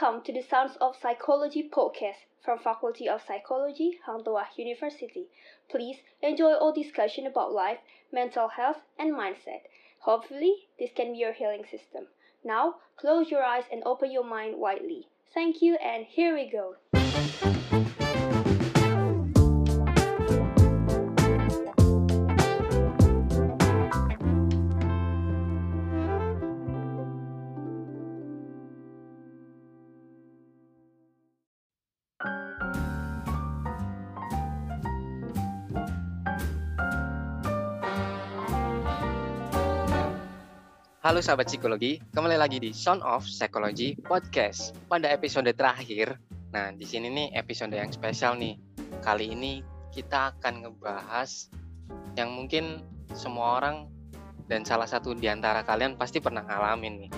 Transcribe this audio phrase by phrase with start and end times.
[0.00, 5.26] Welcome to the Sounds of Psychology podcast from Faculty of Psychology, Hang Tuah University.
[5.68, 7.78] Please enjoy our discussion about life,
[8.12, 9.62] mental health, and mindset.
[10.00, 12.06] Hopefully, this can be your healing system.
[12.44, 15.08] Now, close your eyes and open your mind widely.
[15.34, 16.76] Thank you, and here we go.
[41.08, 44.76] Halo sahabat psikologi, kembali lagi di Sound of Psychology Podcast.
[44.92, 46.20] Pada episode terakhir,
[46.52, 48.60] nah di sini nih episode yang spesial nih.
[49.00, 51.48] Kali ini kita akan ngebahas
[52.12, 52.84] yang mungkin
[53.16, 53.88] semua orang
[54.52, 57.10] dan salah satu di antara kalian pasti pernah ngalamin nih.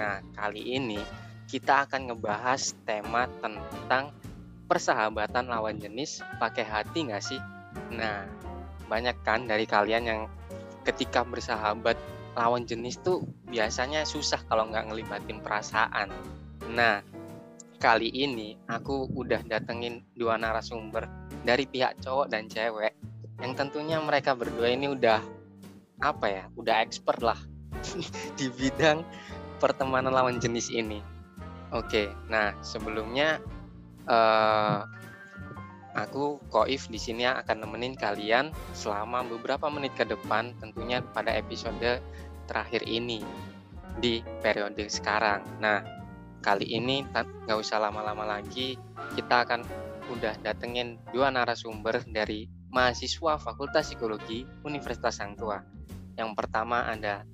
[0.00, 0.96] Nah, kali ini
[1.44, 4.16] kita akan ngebahas tema tentang
[4.64, 7.40] persahabatan lawan jenis pakai hati nggak sih?
[7.92, 8.24] Nah,
[8.88, 10.20] banyak kan dari kalian yang
[10.88, 16.12] ketika bersahabat lawan jenis tuh biasanya susah kalau nggak ngelibatin perasaan.
[16.68, 17.00] Nah,
[17.80, 21.08] kali ini aku udah datengin dua narasumber
[21.42, 22.92] dari pihak cowok dan cewek
[23.40, 25.20] yang tentunya mereka berdua ini udah
[26.04, 27.40] apa ya, udah expert lah
[28.38, 29.00] di bidang
[29.56, 31.00] pertemanan lawan jenis ini.
[31.72, 33.42] Oke, nah sebelumnya
[34.06, 34.86] uh,
[35.96, 42.04] Aku Koif di sini akan nemenin kalian selama beberapa menit ke depan tentunya pada episode
[42.46, 43.20] terakhir ini
[43.98, 45.42] di periode sekarang.
[45.58, 45.82] Nah,
[46.40, 48.78] kali ini nggak usah lama-lama lagi,
[49.18, 49.66] kita akan
[50.06, 55.58] udah datengin dua narasumber dari mahasiswa Fakultas Psikologi Universitas Sang Tua.
[56.14, 57.26] Yang pertama ada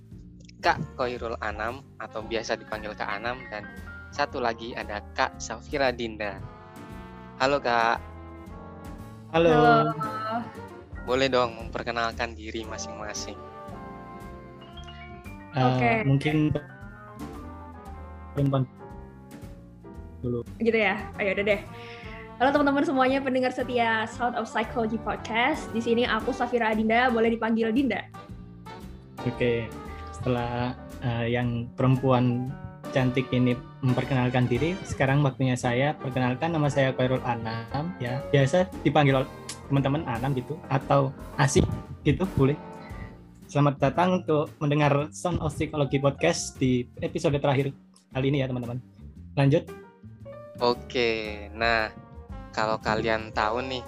[0.62, 3.66] Kak Koirul Anam atau biasa dipanggil Kak Anam dan
[4.14, 6.38] satu lagi ada Kak Safira Dinda.
[7.42, 7.98] Halo Kak.
[9.34, 9.50] Halo.
[9.50, 9.92] Halo.
[11.02, 13.51] Boleh dong memperkenalkan diri masing-masing.
[15.52, 15.76] Uh, Oke.
[15.76, 15.96] Okay.
[16.08, 16.36] Mungkin
[18.32, 18.62] perempuan
[20.24, 20.40] dulu.
[20.56, 20.96] Gitu ya.
[21.20, 21.60] Ayo udah deh.
[22.40, 25.68] Halo teman-teman semuanya pendengar setia Sound of Psychology Podcast.
[25.76, 28.00] Di sini aku Safira Adinda, boleh dipanggil Dinda.
[29.22, 29.30] Oke.
[29.36, 29.58] Okay.
[30.16, 30.72] Setelah
[31.04, 32.48] uh, yang perempuan
[32.96, 33.52] cantik ini
[33.84, 34.72] memperkenalkan diri.
[34.88, 38.24] Sekarang waktunya saya perkenalkan nama saya Khairul Anam ya.
[38.32, 39.20] Biasa dipanggil
[39.68, 41.68] teman-teman Anam gitu atau Asik
[42.08, 42.56] gitu boleh.
[43.52, 47.68] Selamat datang untuk mendengar Sound of Psychology Podcast di episode terakhir
[48.08, 48.80] kali ini ya teman-teman.
[49.36, 49.68] Lanjut.
[50.56, 51.92] Oke, nah
[52.56, 53.84] kalau kalian tahu nih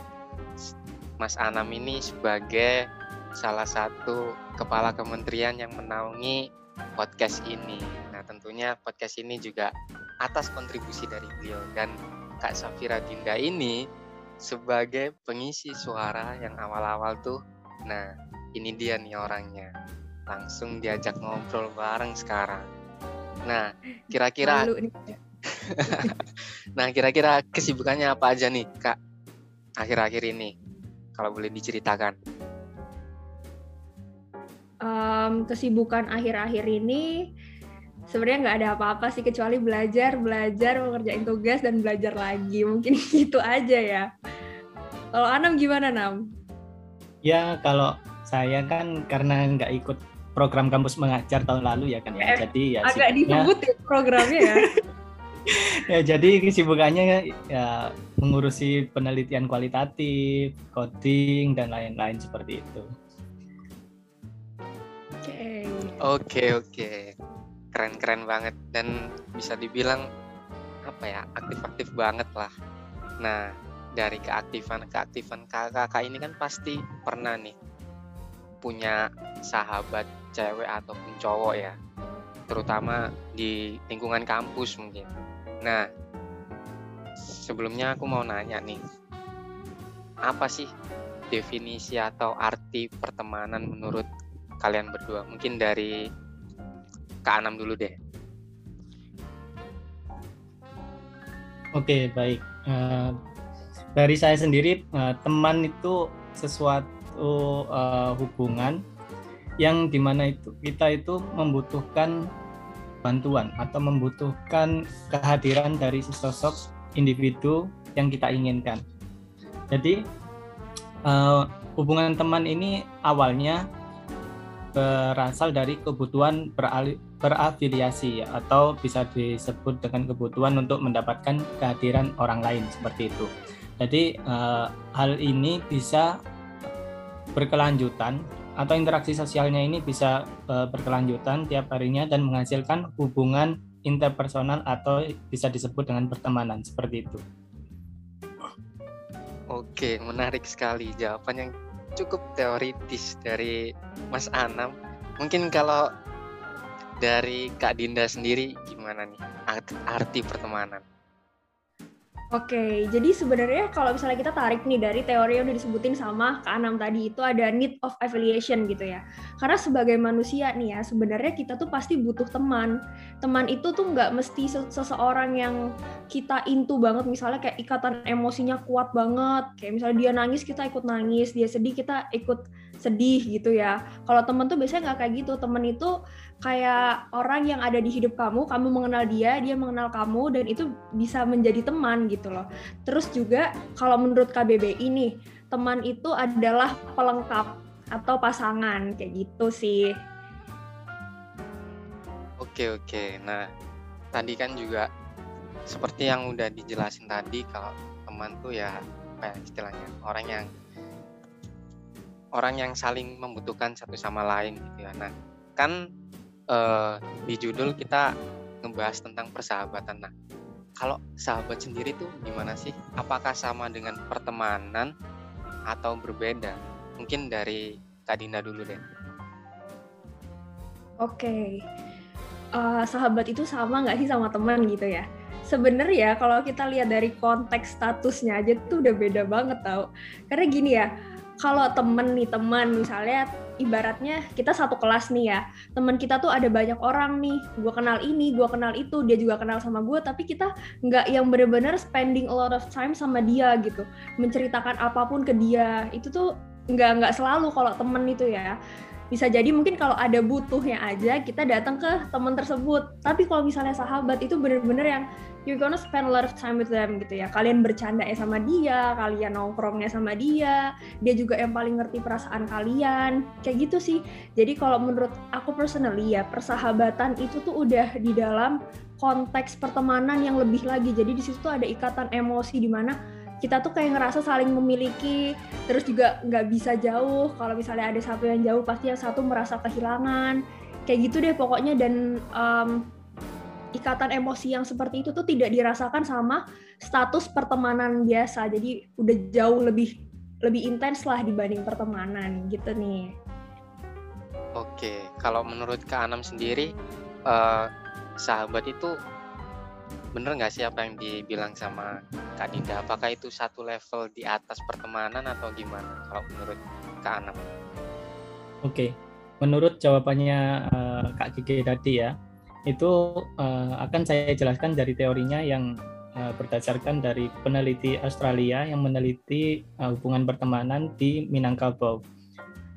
[1.16, 2.92] Mas Anam ini sebagai
[3.32, 6.52] salah satu kepala kementerian yang menaungi
[6.92, 7.81] podcast ini
[8.28, 9.72] tentunya podcast ini juga
[10.20, 11.88] atas kontribusi dari beliau dan
[12.36, 13.88] Kak Safira Dinda ini
[14.36, 17.41] sebagai pengisi suara yang awal-awal tuh
[17.88, 18.23] nah
[18.54, 19.75] ini dia nih orangnya
[20.25, 22.65] langsung diajak ngobrol bareng sekarang
[23.44, 23.75] nah
[24.09, 24.65] kira-kira
[26.78, 28.97] nah kira-kira kesibukannya apa aja nih kak
[29.76, 30.56] akhir-akhir ini
[31.12, 32.16] kalau boleh diceritakan
[34.81, 37.34] um, kesibukan akhir-akhir ini
[38.09, 42.60] sebenarnya nggak ada apa-apa sih kecuali belajar, belajar, mengerjain tugas dan belajar lagi.
[42.64, 44.04] Mungkin gitu aja ya.
[45.14, 46.28] Kalau Anam gimana Nam?
[47.25, 47.97] Ya kalau
[48.34, 49.98] saya kan karena nggak ikut
[50.34, 52.34] program kampus mengajar tahun lalu ya kan ya.
[52.34, 54.56] Eh, jadi ya agak disebut ya programnya ya.
[55.92, 57.04] ya jadi kesibukannya
[57.46, 62.82] ya mengurusi penelitian kualitatif, coding dan lain-lain seperti itu.
[65.14, 65.22] Oke.
[65.22, 65.62] Okay.
[66.02, 66.70] Oke okay, oke.
[66.74, 67.34] Okay
[67.74, 70.06] keren-keren banget dan bisa dibilang
[70.86, 72.48] apa ya aktif-aktif banget lah.
[73.18, 73.50] Nah
[73.98, 77.58] dari keaktifan-keaktifan kakak-kakak ini kan pasti pernah nih
[78.64, 79.12] punya
[79.44, 81.76] sahabat cewek ataupun cowok ya,
[82.49, 85.05] terutama di lingkungan kampus mungkin.
[85.61, 85.93] Nah
[87.12, 88.81] sebelumnya aku mau nanya nih,
[90.16, 90.66] apa sih
[91.28, 94.08] definisi atau arti pertemanan menurut
[94.64, 95.28] kalian berdua?
[95.28, 96.08] Mungkin dari
[97.20, 97.93] Kak Anam dulu deh.
[101.75, 102.38] Oke, baik.
[102.64, 103.12] Uh,
[103.99, 106.87] dari saya sendiri, uh, teman itu sesuatu
[107.19, 108.82] uh, hubungan
[109.61, 112.26] yang di mana itu kita itu membutuhkan
[113.05, 118.81] bantuan atau membutuhkan kehadiran dari sesosok individu yang kita inginkan.
[119.70, 120.02] Jadi
[121.05, 121.46] uh,
[121.78, 123.69] hubungan teman ini awalnya
[124.75, 126.50] berasal dari kebutuhan
[127.22, 133.26] berafiliasi atau bisa disebut dengan kebutuhan untuk mendapatkan kehadiran orang lain seperti itu.
[133.78, 134.66] Jadi uh,
[134.99, 136.19] hal ini bisa
[137.34, 138.22] berkelanjutan
[138.54, 145.50] atau interaksi sosialnya ini bisa uh, berkelanjutan tiap harinya dan menghasilkan hubungan interpersonal atau bisa
[145.50, 147.19] disebut dengan pertemanan seperti itu.
[149.50, 151.50] Oke, menarik sekali jawaban yang
[151.98, 153.76] cukup teoritis dari
[154.08, 154.72] Mas Anam.
[155.20, 155.92] Mungkin kalau
[157.02, 159.20] dari Kak Dinda sendiri gimana nih
[159.84, 160.94] arti pertemanan?
[162.32, 166.56] Oke, jadi sebenarnya kalau misalnya kita tarik nih dari teori yang udah disebutin sama Kak
[166.56, 169.05] Anam tadi itu ada need of affiliation gitu ya.
[169.37, 172.81] Karena sebagai manusia nih ya, sebenarnya kita tuh pasti butuh teman.
[173.21, 175.76] Teman itu tuh nggak mesti seseorang yang
[176.09, 179.44] kita intu banget, misalnya kayak ikatan emosinya kuat banget.
[179.61, 182.49] Kayak misalnya dia nangis, kita ikut nangis, dia sedih, kita ikut
[182.81, 183.85] sedih gitu ya.
[184.09, 185.32] Kalau teman tuh biasanya nggak kayak gitu.
[185.37, 186.00] Teman itu
[186.42, 190.72] kayak orang yang ada di hidup kamu, kamu mengenal dia, dia mengenal kamu, dan itu
[190.92, 192.46] bisa menjadi teman gitu loh.
[192.88, 195.16] Terus juga kalau menurut KBBI ini,
[195.48, 197.60] teman itu adalah pelengkap
[197.92, 199.92] atau pasangan kayak gitu sih.
[202.40, 203.46] Oke oke, nah
[204.10, 204.90] tadi kan juga
[205.64, 207.72] seperti yang udah dijelasin tadi kalau
[208.04, 208.78] teman tuh ya
[209.16, 210.44] apa ya istilahnya orang yang
[212.34, 214.92] orang yang saling membutuhkan satu sama lain gitu ya.
[214.98, 215.10] Nah
[215.54, 215.88] kan
[216.49, 218.12] uh, di judul kita
[218.64, 219.96] ngebahas tentang persahabatan.
[220.05, 220.12] Nah,
[220.75, 222.75] kalau sahabat sendiri tuh gimana sih?
[222.99, 224.96] Apakah sama dengan pertemanan
[225.64, 226.56] atau berbeda?
[226.99, 228.81] Mungkin dari Kak Dinda dulu deh.
[231.02, 231.46] Oke, okay.
[232.55, 235.02] uh, eh, sahabat itu sama nggak sih sama teman gitu ya?
[235.43, 239.90] Sebenarnya kalau kita lihat dari konteks statusnya aja tuh udah beda banget tau.
[240.31, 240.94] Karena gini ya,
[241.38, 243.26] kalau temen nih teman misalnya
[243.58, 245.40] ibaratnya kita satu kelas nih ya
[245.78, 247.38] teman kita tuh ada banyak orang nih.
[247.58, 251.31] Gue kenal ini gue kenal itu dia juga kenal sama gue tapi kita nggak yang
[251.31, 253.86] bener-bener spending a lot of time sama dia gitu.
[254.19, 258.56] Menceritakan apa pun ke dia itu tuh nggak nggak selalu kalau temen itu ya
[259.12, 263.76] bisa jadi mungkin kalau ada butuhnya aja kita datang ke teman tersebut tapi kalau misalnya
[263.76, 265.04] sahabat itu bener-bener yang
[265.44, 267.28] you're gonna spend a lot of time with them gitu ya.
[267.28, 270.72] Kalian bercanda ya sama dia, kalian nongkrongnya sama dia,
[271.04, 273.28] dia juga yang paling ngerti perasaan kalian.
[273.44, 273.98] Kayak gitu sih.
[274.34, 278.64] Jadi kalau menurut aku personally ya, persahabatan itu tuh udah di dalam
[278.98, 280.96] konteks pertemanan yang lebih lagi.
[280.96, 282.96] Jadi di situ ada ikatan emosi di mana
[283.44, 285.37] kita tuh kayak ngerasa saling memiliki,
[285.69, 287.29] terus juga nggak bisa jauh.
[287.37, 290.41] Kalau misalnya ada satu yang jauh, pasti yang satu merasa kehilangan.
[290.88, 292.88] Kayak gitu deh pokoknya dan um,
[293.76, 296.49] ikatan emosi yang seperti itu tuh tidak dirasakan sama
[296.81, 298.49] status pertemanan biasa.
[298.49, 300.00] Jadi udah jauh lebih
[300.40, 303.12] lebih intens lah dibanding pertemanan gitu nih.
[304.56, 306.73] Oke, kalau menurut Kak Anam sendiri,
[307.29, 307.69] uh,
[308.17, 308.97] sahabat itu
[310.14, 311.99] bener nggak sih apa yang dibilang sama
[312.38, 312.87] Kak Dinda?
[312.87, 316.06] Apakah itu satu level di atas pertemanan atau gimana?
[316.06, 316.58] Kalau menurut
[317.02, 317.37] Kak Anam?
[318.62, 318.94] Oke,
[319.43, 322.14] menurut jawabannya uh, Kak Gigi tadi ya,
[322.62, 325.75] itu uh, akan saya jelaskan dari teorinya yang
[326.14, 332.00] uh, berdasarkan dari peneliti Australia yang meneliti uh, hubungan pertemanan di Minangkabau.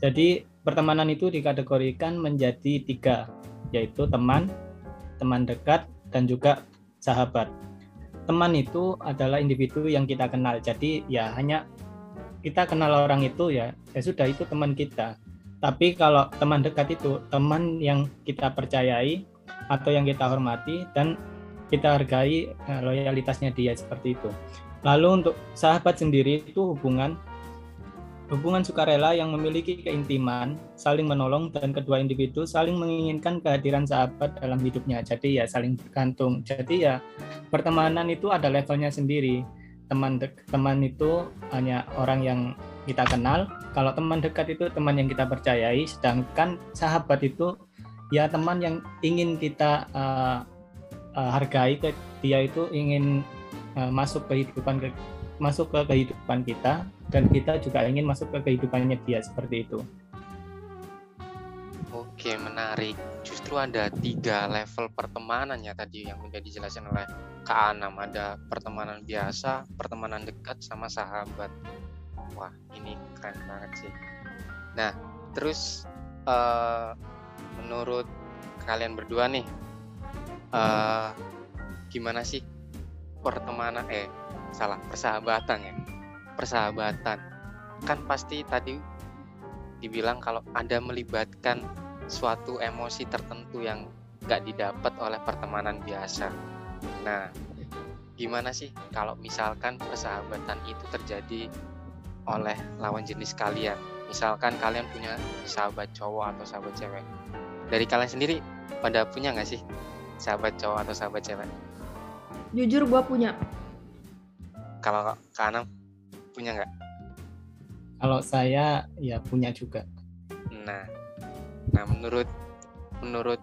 [0.02, 3.30] Jadi pertemanan itu dikategorikan menjadi tiga,
[3.70, 4.50] yaitu teman,
[5.22, 6.66] teman dekat, dan juga
[7.08, 7.48] sahabat.
[8.28, 10.60] Teman itu adalah individu yang kita kenal.
[10.60, 11.64] Jadi ya hanya
[12.44, 15.16] kita kenal orang itu ya, ya sudah itu teman kita.
[15.64, 19.26] Tapi kalau teman dekat itu teman yang kita percayai,
[19.68, 21.20] atau yang kita hormati dan
[21.68, 24.32] kita hargai eh, loyalitasnya dia seperti itu.
[24.88, 27.20] Lalu untuk sahabat sendiri itu hubungan
[28.28, 34.60] hubungan sukarela yang memiliki keintiman, saling menolong dan kedua individu saling menginginkan kehadiran sahabat dalam
[34.60, 35.00] hidupnya.
[35.00, 36.44] Jadi ya saling bergantung.
[36.44, 37.00] Jadi ya
[37.48, 39.48] pertemanan itu ada levelnya sendiri.
[39.88, 40.20] Teman
[40.52, 42.40] teman itu hanya orang yang
[42.84, 43.48] kita kenal.
[43.72, 47.56] Kalau teman dekat itu teman yang kita percayai, sedangkan sahabat itu
[48.12, 50.44] ya teman yang ingin kita uh,
[51.16, 51.80] uh, hargai
[52.20, 53.24] dia itu ingin
[53.80, 54.88] uh, masuk ke kehidupan ke,
[55.40, 59.80] masuk ke kehidupan kita dan kita juga ingin masuk ke kehidupannya dia seperti itu.
[61.96, 62.98] Oke menarik.
[63.24, 67.06] Justru ada tiga level pertemanan ya tadi yang sudah dijelaskan oleh
[67.48, 67.96] Kak Anam.
[67.96, 71.50] Ada pertemanan biasa, pertemanan dekat, sama sahabat.
[72.36, 73.94] Wah ini keren banget sih.
[74.76, 74.92] Nah
[75.32, 75.88] terus
[76.28, 76.94] uh,
[77.62, 78.06] menurut
[78.68, 79.48] kalian berdua nih
[80.52, 81.16] uh,
[81.88, 82.44] gimana sih
[83.24, 84.12] pertemanan eh
[84.52, 85.74] salah persahabatan ya
[86.38, 87.18] persahabatan
[87.86, 88.78] kan pasti tadi
[89.82, 91.62] dibilang kalau ada melibatkan
[92.10, 93.86] suatu emosi tertentu yang
[94.26, 96.30] nggak didapat oleh pertemanan biasa.
[97.06, 97.30] Nah,
[98.18, 101.42] gimana sih kalau misalkan persahabatan itu terjadi
[102.26, 103.78] oleh lawan jenis kalian?
[104.10, 107.04] Misalkan kalian punya sahabat cowok atau sahabat cewek.
[107.68, 108.38] Dari kalian sendiri,
[108.80, 109.62] pada punya nggak sih
[110.18, 111.50] sahabat cowok atau sahabat cewek?
[112.56, 113.36] Jujur gue punya.
[114.80, 115.68] Kalau Kanam
[116.38, 116.72] punya nggak?
[117.98, 119.82] Kalau saya ya punya juga.
[120.54, 120.86] Nah,
[121.74, 122.30] nah menurut
[123.02, 123.42] menurut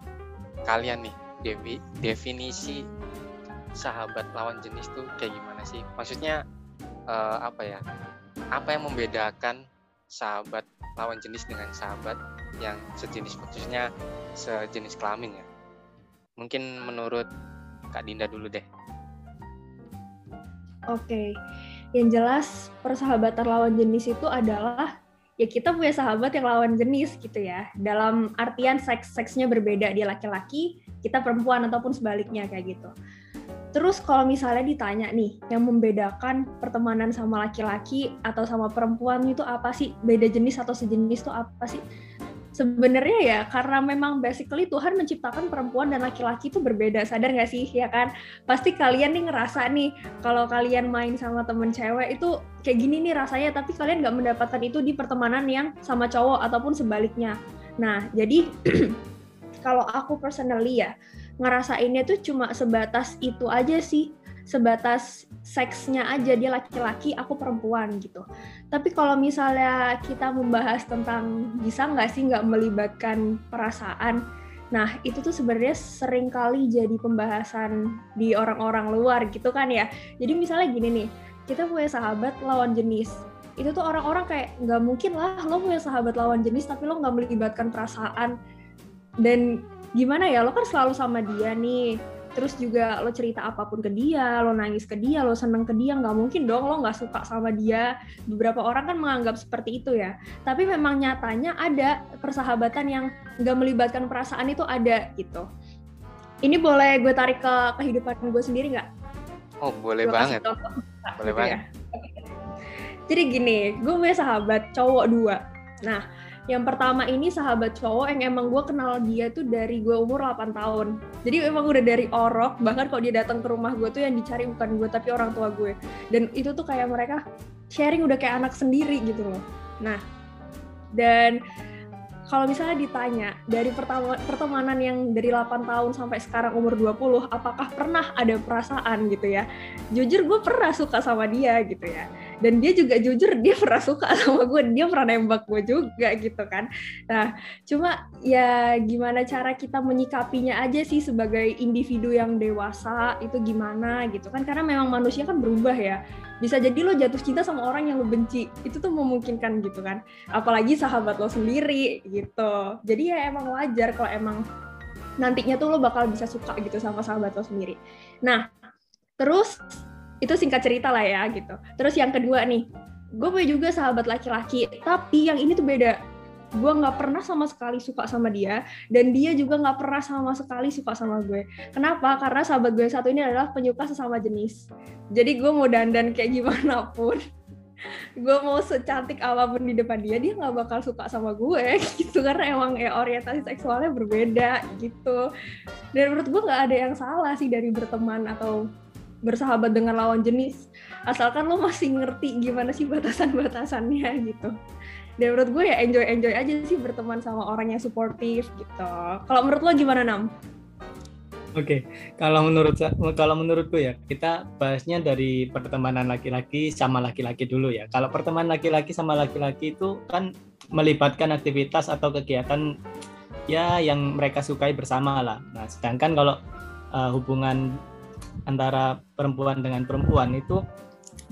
[0.63, 2.87] kalian nih devi, definisi
[3.75, 5.83] sahabat lawan jenis tuh kayak gimana sih?
[5.99, 6.47] Maksudnya
[7.11, 7.79] uh, apa ya?
[8.47, 9.67] Apa yang membedakan
[10.07, 10.63] sahabat
[10.95, 12.15] lawan jenis dengan sahabat
[12.63, 13.91] yang sejenis khususnya
[14.39, 15.45] sejenis kelamin ya?
[16.39, 17.27] Mungkin menurut
[17.91, 18.63] Kak Dinda dulu deh.
[20.87, 21.35] Oke.
[21.35, 24.99] Okay yang jelas persahabatan lawan jenis itu adalah
[25.39, 27.71] ya kita punya sahabat yang lawan jenis gitu ya.
[27.79, 32.91] Dalam artian seks seksnya berbeda dia laki-laki kita perempuan ataupun sebaliknya kayak gitu.
[33.71, 39.71] Terus kalau misalnya ditanya nih yang membedakan pertemanan sama laki-laki atau sama perempuan itu apa
[39.71, 39.95] sih?
[40.03, 41.79] Beda jenis atau sejenis itu apa sih
[42.55, 47.03] sebenarnya ya karena memang basically Tuhan menciptakan perempuan dan laki-laki itu berbeda.
[47.03, 47.67] Sadar nggak sih?
[47.75, 48.15] Ya kan?
[48.47, 49.91] Pasti kalian nih ngerasa nih
[50.23, 54.61] kalau kalian main sama temen cewek itu kayak gini nih rasanya tapi kalian nggak mendapatkan
[54.63, 57.35] itu di pertemanan yang sama cowok ataupun sebaliknya.
[57.75, 58.47] Nah jadi
[59.65, 60.95] kalau aku personally ya
[61.35, 68.21] ngerasainnya tuh cuma sebatas itu aja sih sebatas seksnya aja dia laki-laki aku perempuan gitu.
[68.69, 75.29] Tapi kalau misalnya kita membahas tentang bisa nggak sih nggak melibatkan perasaan nah itu tuh
[75.29, 79.85] sebenarnya sering kali jadi pembahasan di orang-orang luar gitu kan ya.
[80.17, 81.07] Jadi misalnya gini nih
[81.45, 83.13] kita punya sahabat lawan jenis.
[83.55, 87.13] Itu tuh orang-orang kayak nggak mungkin lah lo punya sahabat lawan jenis tapi lo nggak
[87.13, 88.41] melibatkan perasaan.
[89.15, 89.61] Dan
[89.93, 92.01] gimana ya lo kan selalu sama dia nih
[92.35, 95.71] terus juga lo cerita apa pun ke dia lo nangis ke dia lo seneng ke
[95.71, 97.95] dia nggak mungkin dong lo nggak suka sama dia.
[98.27, 100.19] Beberapa orang kan menganggap seperti itu ya.
[100.43, 103.05] Tapi memang nyatanya ada persahabatan yang
[103.39, 105.47] nggak melibatkan perasaan itu ada gitu.
[106.43, 108.89] Ini boleh gue tarik ke kehidupan gue sendiri nggak?
[109.63, 110.43] Oh boleh gue banget.
[110.43, 110.59] contoh,
[111.23, 111.51] boleh gitu banget.
[111.55, 111.59] Ya.
[113.07, 115.35] jadi gini gue punya sahabat cowok dua.
[115.87, 116.03] Nah
[116.45, 120.53] yang pertama ini sahabat cowok yang emang gue kenal dia tuh dari gue umur 8
[120.53, 121.01] tahun.
[121.25, 124.45] Jadi emang udah dari orok, bahkan kalau dia datang ke rumah gue tuh yang dicari
[124.45, 125.73] bukan gue tapi orang tua gue.
[126.13, 127.25] Dan itu tuh kayak mereka
[127.73, 129.41] sharing udah kayak anak sendiri gitu loh.
[129.81, 129.97] Nah,
[130.93, 131.41] dan
[132.29, 133.73] kalau misalnya ditanya dari
[134.29, 139.49] pertemanan yang dari 8 tahun sampai sekarang umur 20, apakah pernah ada perasaan gitu ya?
[139.89, 142.05] Jujur gue pernah suka sama dia gitu ya
[142.39, 146.43] dan dia juga jujur dia pernah suka sama gue dia pernah nembak gue juga gitu
[146.47, 146.67] kan.
[147.07, 154.07] Nah cuma ya gimana cara kita menyikapinya aja sih sebagai individu yang dewasa itu gimana
[154.11, 154.43] gitu kan.
[154.43, 156.03] Karena memang manusia kan berubah ya.
[156.43, 160.03] Bisa jadi lo jatuh cinta sama orang yang lo benci itu tuh memungkinkan gitu kan.
[160.27, 162.79] Apalagi sahabat lo sendiri gitu.
[162.83, 164.37] Jadi ya emang wajar kalau emang
[165.15, 167.79] nantinya tuh lo bakal bisa suka gitu sama sahabat lo sendiri.
[168.19, 168.51] Nah
[169.15, 169.63] terus
[170.23, 171.55] itu singkat cerita lah ya gitu.
[171.75, 172.67] Terus yang kedua nih
[173.15, 175.99] gue punya juga sahabat laki-laki tapi yang ini tuh beda.
[176.55, 180.71] Gue nggak pernah sama sekali suka sama dia dan dia juga nggak pernah sama sekali
[180.71, 181.43] suka sama gue.
[181.75, 182.15] Kenapa?
[182.15, 184.71] Karena sahabat gue satu ini adalah penyuka sesama jenis.
[185.11, 187.19] Jadi gue mau dandan kayak gimana pun
[188.23, 192.23] gue mau secantik apa pun di depan dia dia nggak bakal suka sama gue gitu.
[192.23, 195.35] Karena emang ya orientasi seksualnya berbeda gitu.
[195.91, 198.71] Dan menurut gue nggak ada yang salah sih dari berteman atau
[199.25, 200.69] bersahabat dengan lawan jenis
[201.09, 204.53] asalkan lo masih ngerti gimana sih batasan-batasannya gitu
[205.15, 208.91] dan menurut gue ya enjoy enjoy aja sih berteman sama orang yang suportif gitu
[209.25, 210.29] kalau menurut lo gimana nam
[211.55, 212.11] Oke, okay.
[212.19, 212.75] kalau menurut
[213.15, 217.87] kalau menurutku ya kita bahasnya dari pertemanan laki-laki sama laki-laki dulu ya.
[217.87, 220.35] Kalau pertemanan laki-laki sama laki-laki itu kan
[220.67, 222.75] melibatkan aktivitas atau kegiatan
[223.47, 225.39] ya yang mereka sukai bersama lah.
[225.55, 226.35] Nah, sedangkan kalau
[226.91, 227.71] uh, hubungan
[228.43, 230.59] antara perempuan dengan perempuan itu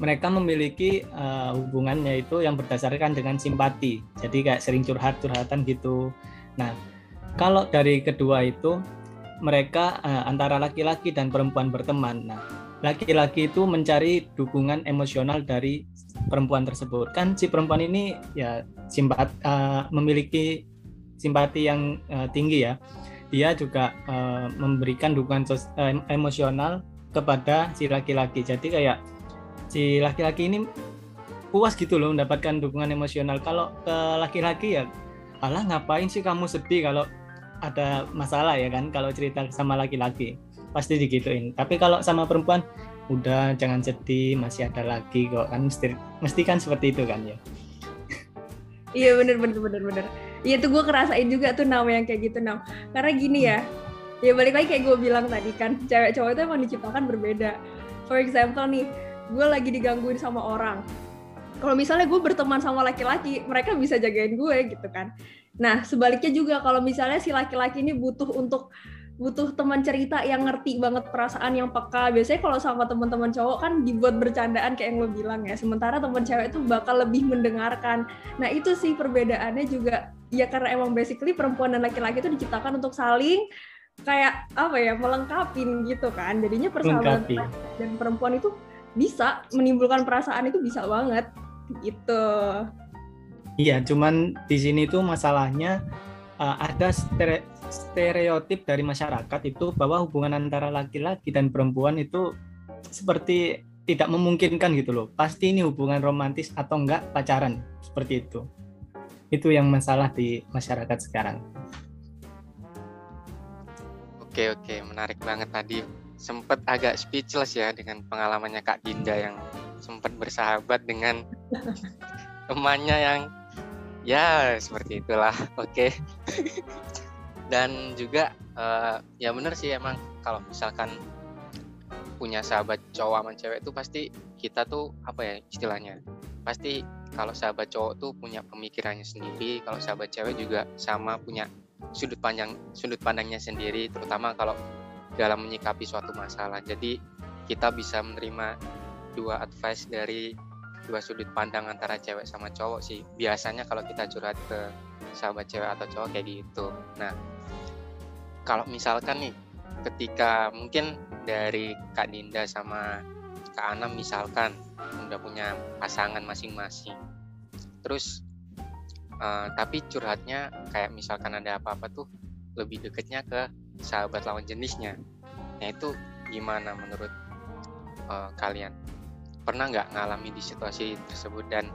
[0.01, 4.01] mereka memiliki uh, hubungannya itu yang berdasarkan dengan simpati.
[4.23, 6.09] Jadi kayak sering curhat-curhatan gitu.
[6.57, 6.73] Nah,
[7.37, 8.81] kalau dari kedua itu
[9.43, 12.25] mereka uh, antara laki-laki dan perempuan berteman.
[12.25, 12.41] Nah,
[12.81, 15.85] laki-laki itu mencari dukungan emosional dari
[16.27, 17.13] perempuan tersebut.
[17.13, 20.65] Kan si perempuan ini ya simpat uh, memiliki
[21.21, 22.81] simpati yang uh, tinggi ya.
[23.33, 28.41] Dia juga uh, memberikan dukungan sos, uh, emosional kepada si laki-laki.
[28.41, 28.97] Jadi kayak
[29.69, 30.65] si laki-laki ini
[31.53, 33.37] puas gitu loh mendapatkan dukungan emosional.
[33.39, 34.89] Kalau ke laki-laki ya,
[35.45, 37.05] alah ngapain sih kamu sedih kalau
[37.61, 40.35] ada masalah ya kan kalau cerita sama laki-laki?
[40.73, 41.53] Pasti digituin.
[41.53, 42.65] Tapi kalau sama perempuan
[43.13, 45.53] udah jangan sedih masih ada lagi kok.
[45.53, 47.37] Kan mesti mesti kan seperti itu kan ya.
[48.93, 50.05] Iya bener bener bener bener.
[50.43, 53.63] Iya tuh gue kerasain juga tuh nama yang kayak gitu nam karena gini ya
[54.23, 57.59] ya balik lagi kayak gue bilang tadi kan cewek cowok itu emang diciptakan berbeda
[58.07, 58.87] for example nih
[59.35, 60.79] gue lagi digangguin sama orang
[61.59, 65.11] kalau misalnya gue berteman sama laki-laki mereka bisa jagain gue gitu kan
[65.59, 68.71] nah sebaliknya juga kalau misalnya si laki-laki ini butuh untuk
[69.13, 72.09] butuh teman cerita yang ngerti banget perasaan yang peka.
[72.09, 75.53] Biasanya kalau sama teman-teman cowok kan dibuat bercandaan kayak yang lo bilang ya.
[75.53, 78.09] Sementara teman cewek itu bakal lebih mendengarkan.
[78.41, 82.97] Nah itu sih perbedaannya juga ya karena emang basically perempuan dan laki-laki itu diciptakan untuk
[82.97, 83.45] saling
[84.01, 86.41] kayak apa ya melengkapin gitu kan.
[86.41, 88.49] Jadinya persahabatan dan perempuan itu
[88.93, 91.29] bisa menimbulkan perasaan itu bisa banget
[91.81, 92.25] gitu.
[93.57, 95.85] Iya, cuman di sini tuh masalahnya
[96.41, 102.33] uh, ada stere stereotip dari masyarakat itu bahwa hubungan antara laki-laki dan perempuan itu
[102.89, 105.07] seperti tidak memungkinkan gitu loh.
[105.13, 108.45] Pasti ini hubungan romantis atau enggak pacaran seperti itu.
[109.33, 111.41] Itu yang masalah di masyarakat sekarang.
[114.33, 115.85] Oke oke, menarik banget tadi.
[116.17, 119.37] Sempat agak speechless ya dengan pengalamannya Kak Dinda yang
[119.77, 121.21] sempat bersahabat dengan
[122.49, 123.19] temannya yang
[124.01, 125.37] ya seperti itulah.
[125.53, 125.93] Oke.
[127.53, 130.89] dan juga uh, ya bener sih emang kalau misalkan
[132.17, 134.01] punya sahabat cowok sama cewek itu pasti
[134.41, 136.01] kita tuh apa ya istilahnya
[136.41, 136.81] pasti
[137.13, 141.45] kalau sahabat cowok tuh punya pemikirannya sendiri kalau sahabat cewek juga sama punya
[141.91, 144.55] sudut pandang sudut pandangnya sendiri terutama kalau
[145.19, 146.63] dalam menyikapi suatu masalah.
[146.63, 146.97] Jadi
[147.45, 148.57] kita bisa menerima
[149.13, 150.33] dua advice dari
[150.87, 153.03] dua sudut pandang antara cewek sama cowok sih.
[153.19, 154.59] Biasanya kalau kita curhat ke
[155.13, 156.71] sahabat cewek atau cowok kayak gitu.
[156.97, 157.13] Nah
[158.43, 159.33] kalau misalkan nih
[159.83, 160.95] ketika mungkin
[161.27, 162.99] dari Kak Dinda sama
[163.53, 164.55] Kak Anam misalkan
[165.07, 166.97] udah punya pasangan masing-masing
[167.83, 168.23] terus
[169.19, 172.07] uh, tapi curhatnya kayak misalkan ada apa-apa tuh
[172.53, 173.49] lebih deketnya ke
[173.81, 174.97] sahabat lawan jenisnya.
[175.59, 175.93] Nah itu
[176.29, 177.09] gimana menurut
[178.09, 178.73] uh, kalian?
[179.43, 181.67] Pernah nggak ngalami di situasi tersebut dan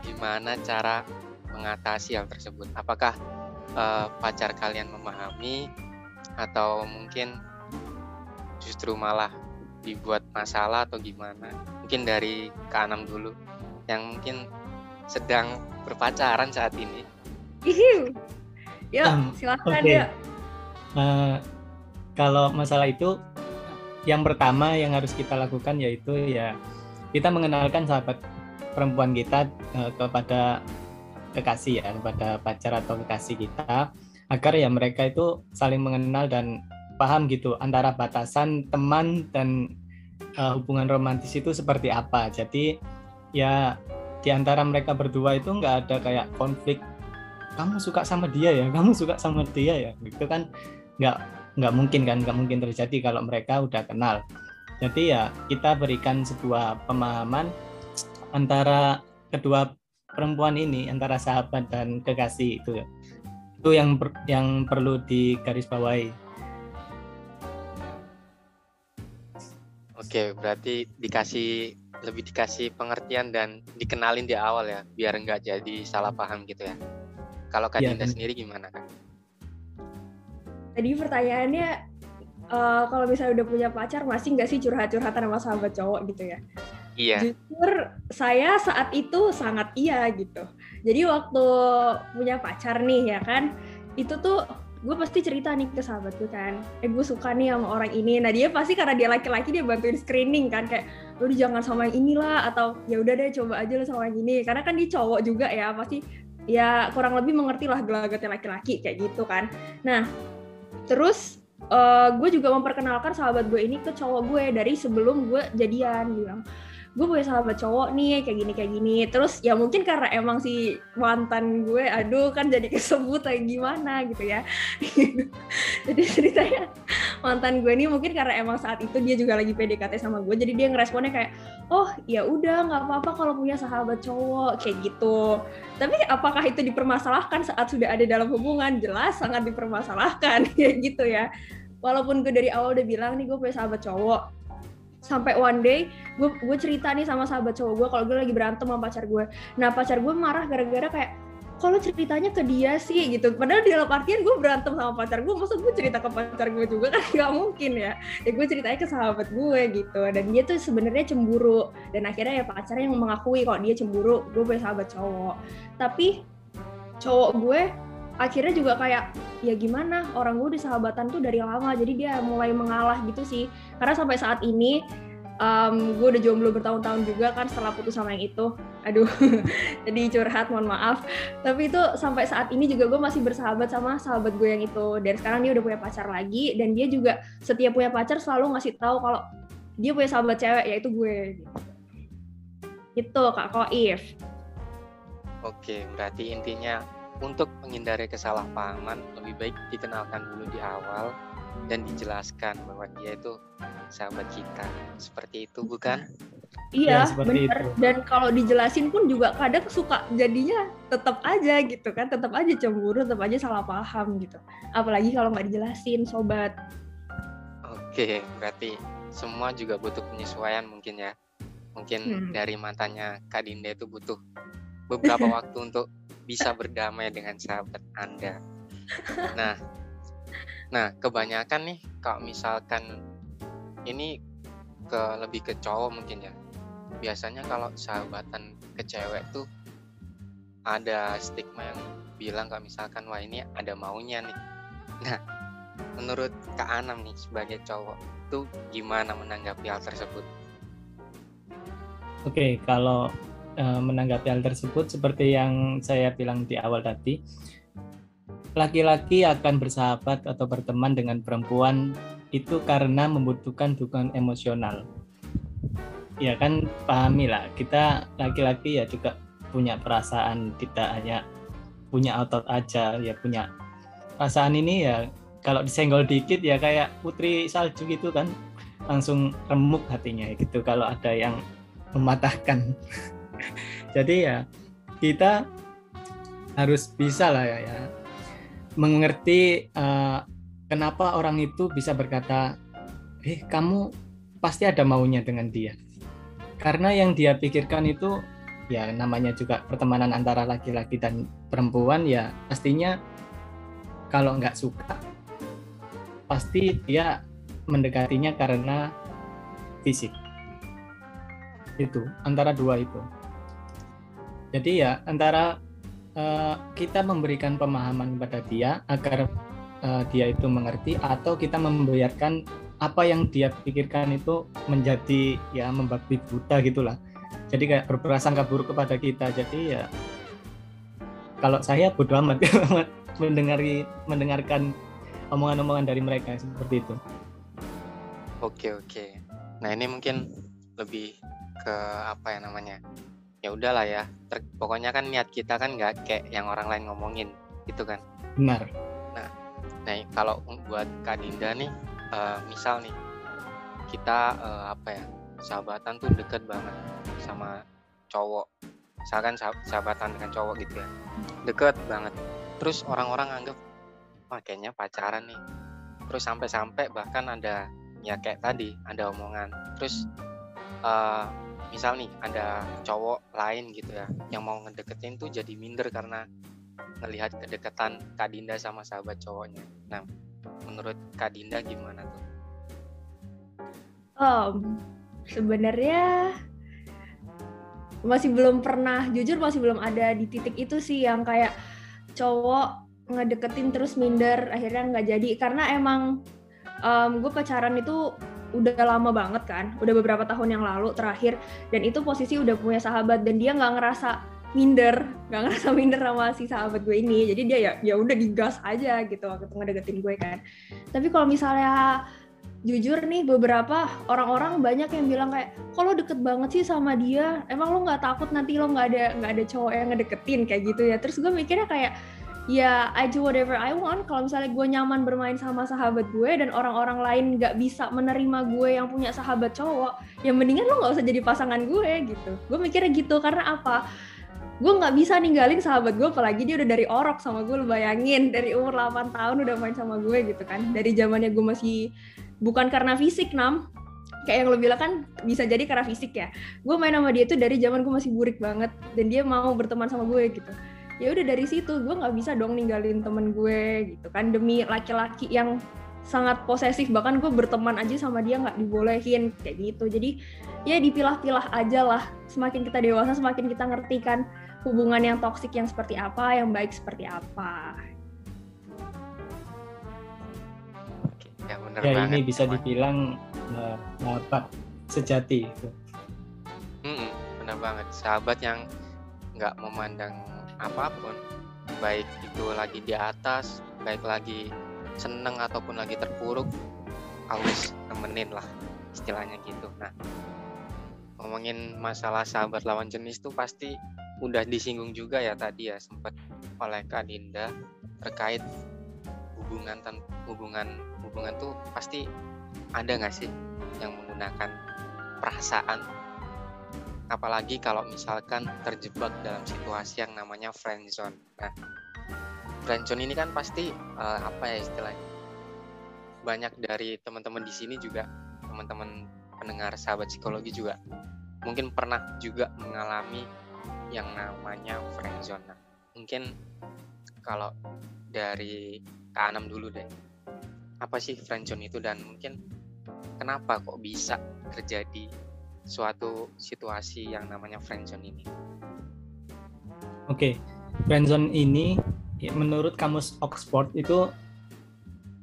[0.00, 1.04] gimana cara
[1.52, 2.70] mengatasi hal tersebut?
[2.72, 3.12] Apakah
[3.76, 5.68] uh, pacar kalian memahami
[6.38, 7.36] atau mungkin
[8.62, 9.34] justru malah
[9.84, 11.52] dibuat masalah atau gimana?
[11.84, 13.34] Mungkin dari Kak dulu
[13.90, 14.46] yang mungkin
[15.10, 17.02] sedang berpacaran saat ini
[17.66, 18.14] Ihiu.
[18.94, 19.98] yuk um, silakan okay.
[19.98, 20.04] ya
[20.94, 21.42] uh,
[22.14, 23.18] kalau masalah itu
[24.06, 26.54] yang pertama yang harus kita lakukan yaitu ya
[27.10, 28.22] kita mengenalkan sahabat
[28.72, 30.62] perempuan kita uh, kepada
[31.34, 33.90] kekasih ya kepada pacar atau kekasih kita
[34.30, 36.62] agar ya mereka itu saling mengenal dan
[37.00, 39.74] paham gitu antara batasan teman dan
[40.38, 42.30] uh, hubungan romantis itu seperti apa.
[42.30, 42.78] Jadi
[43.34, 43.74] ya
[44.20, 46.80] di antara mereka berdua itu nggak ada kayak konflik
[47.58, 50.48] kamu suka sama dia ya, kamu suka sama dia ya, gitu kan
[51.00, 51.16] nggak
[51.58, 54.22] nggak mungkin kan, nggak mungkin terjadi kalau mereka udah kenal.
[54.80, 57.52] Jadi ya kita berikan sebuah pemahaman
[58.32, 59.76] antara kedua
[60.08, 62.80] perempuan ini antara sahabat dan kekasih itu
[63.60, 66.08] itu yang yang perlu digarisbawahi.
[70.00, 76.12] Oke, berarti dikasih lebih dikasih pengertian dan dikenalin di awal ya, biar nggak jadi salah
[76.14, 76.76] paham gitu ya.
[77.50, 78.86] Kalau Kak ya, Dinda sendiri gimana kan?
[80.72, 81.68] Tadi pertanyaannya
[82.48, 86.38] uh, kalau misalnya udah punya pacar masih nggak sih curhat-curhatan sama sahabat cowok gitu ya?
[86.94, 87.18] Iya.
[87.26, 87.72] Jujur
[88.12, 90.46] saya saat itu sangat iya gitu.
[90.86, 91.44] Jadi waktu
[92.14, 93.56] punya pacar nih ya kan,
[93.98, 94.46] itu tuh
[94.80, 98.16] gue pasti cerita nih ke sahabat gue kan, eh gue suka nih sama orang ini.
[98.16, 100.88] Nah dia pasti karena dia laki-laki dia bantuin screening kan kayak,
[101.20, 104.40] lu jangan sama yang inilah atau ya udah deh coba aja lu sama yang ini.
[104.40, 106.00] Karena kan dia cowok juga ya pasti
[106.48, 109.52] ya kurang lebih mengerti lah gelagatnya laki-laki kayak gitu kan.
[109.84, 110.08] Nah
[110.88, 116.16] terus uh, gue juga memperkenalkan sahabat gue ini ke cowok gue dari sebelum gue jadian
[116.16, 116.40] bilang
[117.00, 118.96] gue punya sahabat cowok nih kayak gini kayak gini.
[119.08, 124.28] Terus ya mungkin karena emang si mantan gue aduh kan jadi kesebut kayak gimana gitu
[124.28, 124.44] ya.
[125.88, 126.68] Jadi ceritanya
[127.24, 130.52] mantan gue nih mungkin karena emang saat itu dia juga lagi PDKT sama gue jadi
[130.52, 131.30] dia ngeresponnya kayak
[131.72, 135.40] oh ya udah nggak apa-apa kalau punya sahabat cowok kayak gitu.
[135.80, 138.76] Tapi apakah itu dipermasalahkan saat sudah ada dalam hubungan?
[138.76, 141.32] Jelas sangat dipermasalahkan kayak gitu ya.
[141.80, 144.39] Walaupun gue dari awal udah bilang nih gue punya sahabat cowok
[145.00, 145.88] sampai one day
[146.20, 149.24] gue gue cerita nih sama sahabat cowok gue kalau gue lagi berantem sama pacar gue
[149.56, 151.10] nah pacar gue marah gara-gara kayak
[151.60, 153.12] kalau ceritanya ke dia sih?
[153.12, 153.36] Gitu.
[153.36, 156.64] Padahal di dalam artian gue berantem sama pacar gue masa gue cerita ke pacar gue
[156.64, 157.92] juga kan nggak mungkin ya.
[158.24, 160.02] Ya gue ceritanya ke sahabat gue gitu.
[160.08, 161.68] Dan dia tuh sebenarnya cemburu.
[161.92, 165.36] Dan akhirnya ya pacarnya yang mengakui kalau dia cemburu gue punya sahabat cowok.
[165.76, 166.24] Tapi
[166.96, 167.60] cowok gue
[168.20, 172.52] akhirnya juga kayak ya gimana orang gue di sahabatan tuh dari lama jadi dia mulai
[172.52, 173.44] mengalah gitu sih.
[173.80, 174.84] Karena sampai saat ini
[175.40, 178.52] um, gue udah jomblo bertahun-tahun juga kan setelah putus sama yang itu.
[178.84, 179.08] Aduh
[179.88, 181.00] jadi curhat mohon maaf.
[181.40, 185.00] Tapi itu sampai saat ini juga gue masih bersahabat sama sahabat gue yang itu.
[185.00, 188.76] Dan sekarang dia udah punya pacar lagi dan dia juga setiap punya pacar selalu ngasih
[188.76, 189.24] tahu kalau
[189.80, 191.16] dia punya sahabat cewek yaitu gue.
[191.40, 194.02] Gitu itu kak Koif.
[195.40, 201.12] Oke berarti intinya untuk menghindari kesalahpahaman lebih baik dikenalkan dulu di awal
[201.68, 203.36] dan dijelaskan bahwa dia itu
[203.92, 204.66] sahabat kita.
[204.96, 206.08] Seperti itu bukan?
[206.70, 212.06] Iya ya, benar dan kalau dijelasin pun juga kadang suka jadinya tetap aja gitu kan
[212.06, 214.38] tetap aja cemburu tetap aja salah paham gitu.
[214.70, 216.54] Apalagi kalau nggak dijelasin sobat.
[217.66, 218.78] Oke berarti
[219.10, 221.12] semua juga butuh penyesuaian mungkin ya.
[221.74, 222.30] Mungkin hmm.
[222.38, 224.18] dari matanya Kak Dinda itu butuh
[224.86, 225.90] beberapa waktu untuk
[226.30, 228.38] bisa berdamai dengan sahabat Anda.
[229.34, 229.58] Nah,
[230.70, 233.02] nah kebanyakan nih kalau misalkan
[233.82, 234.22] ini
[234.86, 236.30] ke lebih ke cowok mungkin ya.
[237.02, 239.50] Biasanya kalau sahabatan ke cewek tuh
[240.62, 241.80] ada stigma yang
[242.14, 244.38] bilang kalau misalkan wah ini ada maunya nih.
[245.02, 245.18] Nah,
[245.98, 247.98] menurut Kak Anam nih sebagai cowok
[248.30, 250.22] tuh gimana menanggapi hal tersebut?
[252.22, 253.08] Oke, kalau
[253.60, 257.20] Eh, menanggapi hal tersebut seperti yang saya bilang di awal tadi
[258.56, 261.92] laki-laki akan bersahabat atau berteman dengan perempuan
[262.32, 264.88] itu karena membutuhkan dukungan emosional.
[266.16, 269.20] Ya kan pahami lah kita laki-laki ya juga
[269.52, 271.28] punya perasaan tidak hanya
[271.92, 273.52] punya otot aja ya punya
[274.16, 275.04] perasaan ini ya
[275.44, 278.24] kalau disenggol dikit ya kayak putri salju gitu kan
[278.88, 281.36] langsung remuk hatinya gitu kalau ada yang
[281.92, 282.72] mematahkan
[283.96, 284.36] jadi ya
[285.00, 285.48] kita
[286.58, 287.78] harus bisa lah ya, ya.
[288.78, 290.22] Mengerti uh,
[290.70, 292.60] kenapa orang itu bisa berkata
[293.26, 293.90] eh kamu
[294.38, 295.76] pasti ada maunya dengan dia.
[296.60, 298.20] Karena yang dia pikirkan itu
[298.70, 303.02] ya namanya juga pertemanan antara laki-laki dan perempuan ya pastinya
[304.06, 304.94] kalau nggak suka
[306.30, 307.26] pasti dia
[307.66, 308.94] mendekatinya karena
[309.82, 310.14] fisik.
[311.80, 313.00] Itu antara dua itu
[314.50, 315.62] jadi ya antara
[316.18, 319.30] uh, kita memberikan pemahaman kepada dia agar
[319.86, 322.42] uh, dia itu mengerti atau kita membiarkan
[322.80, 326.96] apa yang dia pikirkan itu menjadi ya membabi buta gitulah.
[327.52, 329.30] Jadi kayak berprasangka buruk kepada kita.
[329.30, 329.86] Jadi ya
[331.38, 332.42] kalau saya bodoh amat
[333.20, 334.74] mendengari mendengarkan
[335.30, 336.94] omongan-omongan dari mereka seperti itu.
[338.40, 339.06] Oke oke.
[339.60, 340.32] Nah ini mungkin
[340.80, 341.20] lebih
[341.60, 341.76] ke
[342.08, 342.80] apa ya namanya
[343.40, 344.08] ya udahlah ya.
[344.28, 347.28] Ter, pokoknya kan niat kita kan nggak kayak yang orang lain ngomongin
[347.68, 348.00] gitu kan?
[348.36, 348.68] Benar.
[349.16, 349.28] Nah
[349.84, 351.70] nah kalau buat kak Dinda nih
[352.12, 352.92] uh, misal nih
[353.88, 355.04] kita uh, apa ya
[355.40, 356.72] sahabatan tuh deket banget
[357.24, 357.64] sama
[358.12, 358.46] cowok.
[359.00, 360.88] Misalkan sahabatan dengan cowok gitu ya.
[361.48, 362.12] Deket banget.
[362.60, 363.56] Terus orang-orang anggap
[364.28, 365.40] wah kayaknya pacaran nih.
[366.06, 367.66] Terus sampai-sampai bahkan ada
[368.04, 369.48] ya kayak tadi ada omongan.
[369.80, 370.04] Terus
[370.84, 371.32] uh,
[371.70, 376.26] misal nih ada cowok lain gitu ya yang mau ngedeketin tuh jadi minder karena
[377.00, 379.64] ngelihat kedekatan Kak Dinda sama sahabat cowoknya.
[379.88, 380.04] Nah,
[380.68, 382.22] menurut Kak Dinda gimana tuh?
[384.20, 384.76] Um,
[385.24, 386.36] sebenarnya
[388.04, 391.56] masih belum pernah, jujur masih belum ada di titik itu sih yang kayak
[392.12, 396.22] cowok ngedeketin terus minder akhirnya nggak jadi karena emang
[396.84, 398.14] um, gue pacaran itu
[398.52, 401.38] udah lama banget kan, udah beberapa tahun yang lalu terakhir,
[401.70, 404.10] dan itu posisi udah punya sahabat dan dia nggak ngerasa
[404.50, 408.58] minder, nggak ngerasa minder sama si sahabat gue ini, jadi dia ya ya udah digas
[408.66, 410.42] aja gitu waktu ngedeketin gue kan.
[410.90, 412.04] Tapi kalau misalnya
[412.60, 417.40] jujur nih beberapa orang-orang banyak yang bilang kayak kalau deket banget sih sama dia?
[417.48, 420.40] Emang lo nggak takut nanti lo nggak ada nggak ada cowok yang ngedeketin?
[420.44, 420.96] Kayak gitu ya.
[421.00, 421.92] Terus gue mikirnya kayak
[422.50, 424.10] ya I do whatever I want.
[424.10, 428.68] Kalau misalnya gue nyaman bermain sama sahabat gue dan orang-orang lain nggak bisa menerima gue
[428.74, 432.32] yang punya sahabat cowok ya mendingan lo nggak usah jadi pasangan gue gitu.
[432.50, 433.86] Gue mikirnya gitu karena apa?
[434.58, 438.34] Gue nggak bisa ninggalin sahabat gue apalagi dia udah dari orok sama gue lo bayangin.
[438.34, 440.74] Dari umur 8 tahun udah main sama gue gitu kan.
[440.74, 441.94] Dari zamannya gue masih
[442.42, 443.70] bukan karena fisik nam.
[444.28, 444.92] Kayak yang lo bilang kan
[445.24, 446.28] bisa jadi karena fisik ya.
[446.66, 448.68] Gue main sama dia tuh dari zaman gue masih burik banget.
[448.98, 450.52] Dan dia mau berteman sama gue gitu
[451.00, 454.30] ya udah dari situ gue nggak bisa dong ninggalin temen gue gitu kan.
[454.30, 455.56] Demi laki-laki yang
[456.04, 459.88] sangat posesif bahkan gue berteman aja sama dia nggak dibolehin kayak gitu.
[459.88, 460.20] Jadi
[460.68, 462.02] ya dipilah-pilah aja lah.
[462.28, 464.28] Semakin kita dewasa semakin kita ngerti kan
[464.68, 467.80] hubungan yang toksik yang seperti apa yang baik seperti apa.
[471.08, 472.52] Oke, ya bener ya banget ini bisa teman.
[472.60, 472.96] dibilang
[473.56, 474.44] uh, sahabat
[474.92, 475.68] sejati itu.
[476.84, 477.86] Mm-mm, bener banget.
[477.88, 478.68] Sahabat yang
[479.36, 480.12] nggak memandang
[480.60, 481.16] apa pun
[481.80, 484.52] baik itu lagi di atas baik lagi
[485.00, 486.44] seneng ataupun lagi terpuruk
[487.32, 488.44] harus nemenin lah
[488.92, 489.72] istilahnya gitu.
[489.80, 489.88] Nah
[491.16, 493.76] ngomongin masalah sahabat lawan jenis tuh pasti
[494.20, 496.12] udah disinggung juga ya tadi ya sempat
[496.60, 497.48] oleh Kak Dinda
[498.04, 498.44] terkait
[499.40, 500.68] hubungan tan- hubungan
[501.00, 502.04] hubungan tuh pasti
[502.76, 503.28] ada nggak sih
[503.80, 504.50] yang menggunakan
[505.24, 505.99] perasaan
[507.10, 511.18] apalagi kalau misalkan terjebak dalam situasi yang namanya friendzone.
[511.42, 511.52] Nah,
[512.64, 515.06] friendzone ini kan pasti eh, apa ya istilahnya?
[516.22, 518.06] Banyak dari teman-teman di sini juga
[518.46, 519.04] teman-teman
[519.40, 520.76] pendengar sahabat psikologi juga
[521.40, 523.24] mungkin pernah juga mengalami
[523.90, 525.44] yang namanya friendzone.
[525.48, 525.58] Nah,
[525.96, 526.30] mungkin
[527.24, 527.50] kalau
[528.06, 528.78] dari
[529.10, 529.88] Kak Anam dulu deh.
[530.80, 532.40] Apa sih friendzone itu dan mungkin
[533.20, 534.16] kenapa kok bisa
[534.48, 535.12] terjadi
[535.64, 538.24] suatu situasi yang namanya friendzone ini.
[540.10, 540.36] Oke,
[540.90, 541.78] friendzone ini
[542.18, 544.10] ya, menurut kamus Oxford itu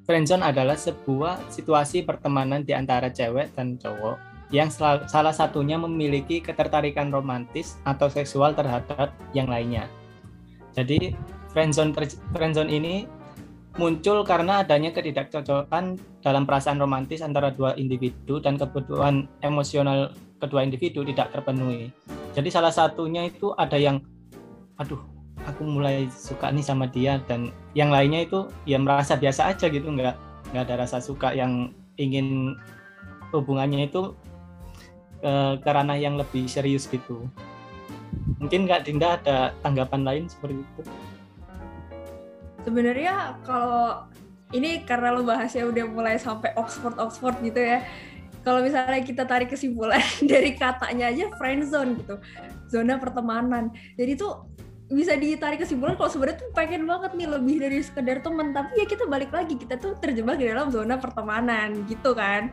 [0.08, 4.16] friendzone adalah sebuah situasi pertemanan di antara cewek dan cowok
[4.48, 9.92] yang salah satunya memiliki ketertarikan romantis atau seksual terhadap yang lainnya.
[10.72, 11.12] Jadi
[11.52, 11.92] friendzone
[12.32, 13.04] friendzone ini
[13.76, 21.02] muncul karena adanya ketidakcocokan dalam perasaan romantis antara dua individu dan kebutuhan emosional kedua individu
[21.06, 21.90] tidak terpenuhi.
[22.38, 24.02] Jadi salah satunya itu ada yang
[24.78, 25.02] aduh
[25.48, 29.90] aku mulai suka nih sama dia dan yang lainnya itu ya merasa biasa aja gitu
[29.90, 30.14] nggak
[30.54, 32.54] nggak ada rasa suka yang ingin
[33.34, 34.14] hubungannya itu
[35.26, 37.26] eh, ke ranah yang lebih serius gitu
[38.38, 40.82] mungkin nggak Dinda ada tanggapan lain seperti itu
[42.68, 44.06] sebenarnya kalau
[44.54, 47.82] ini karena lo bahasnya udah mulai sampai Oxford Oxford gitu ya
[48.48, 50.00] kalau misalnya kita tarik kesimpulan
[50.32, 52.16] dari katanya aja friend zone gitu
[52.72, 53.76] zona pertemanan.
[54.00, 54.48] Jadi tuh
[54.88, 58.56] bisa ditarik kesimpulan kalau sebenarnya tuh pengen banget nih lebih dari sekedar teman.
[58.56, 62.48] Tapi ya kita balik lagi kita tuh terjebak di dalam zona pertemanan gitu kan.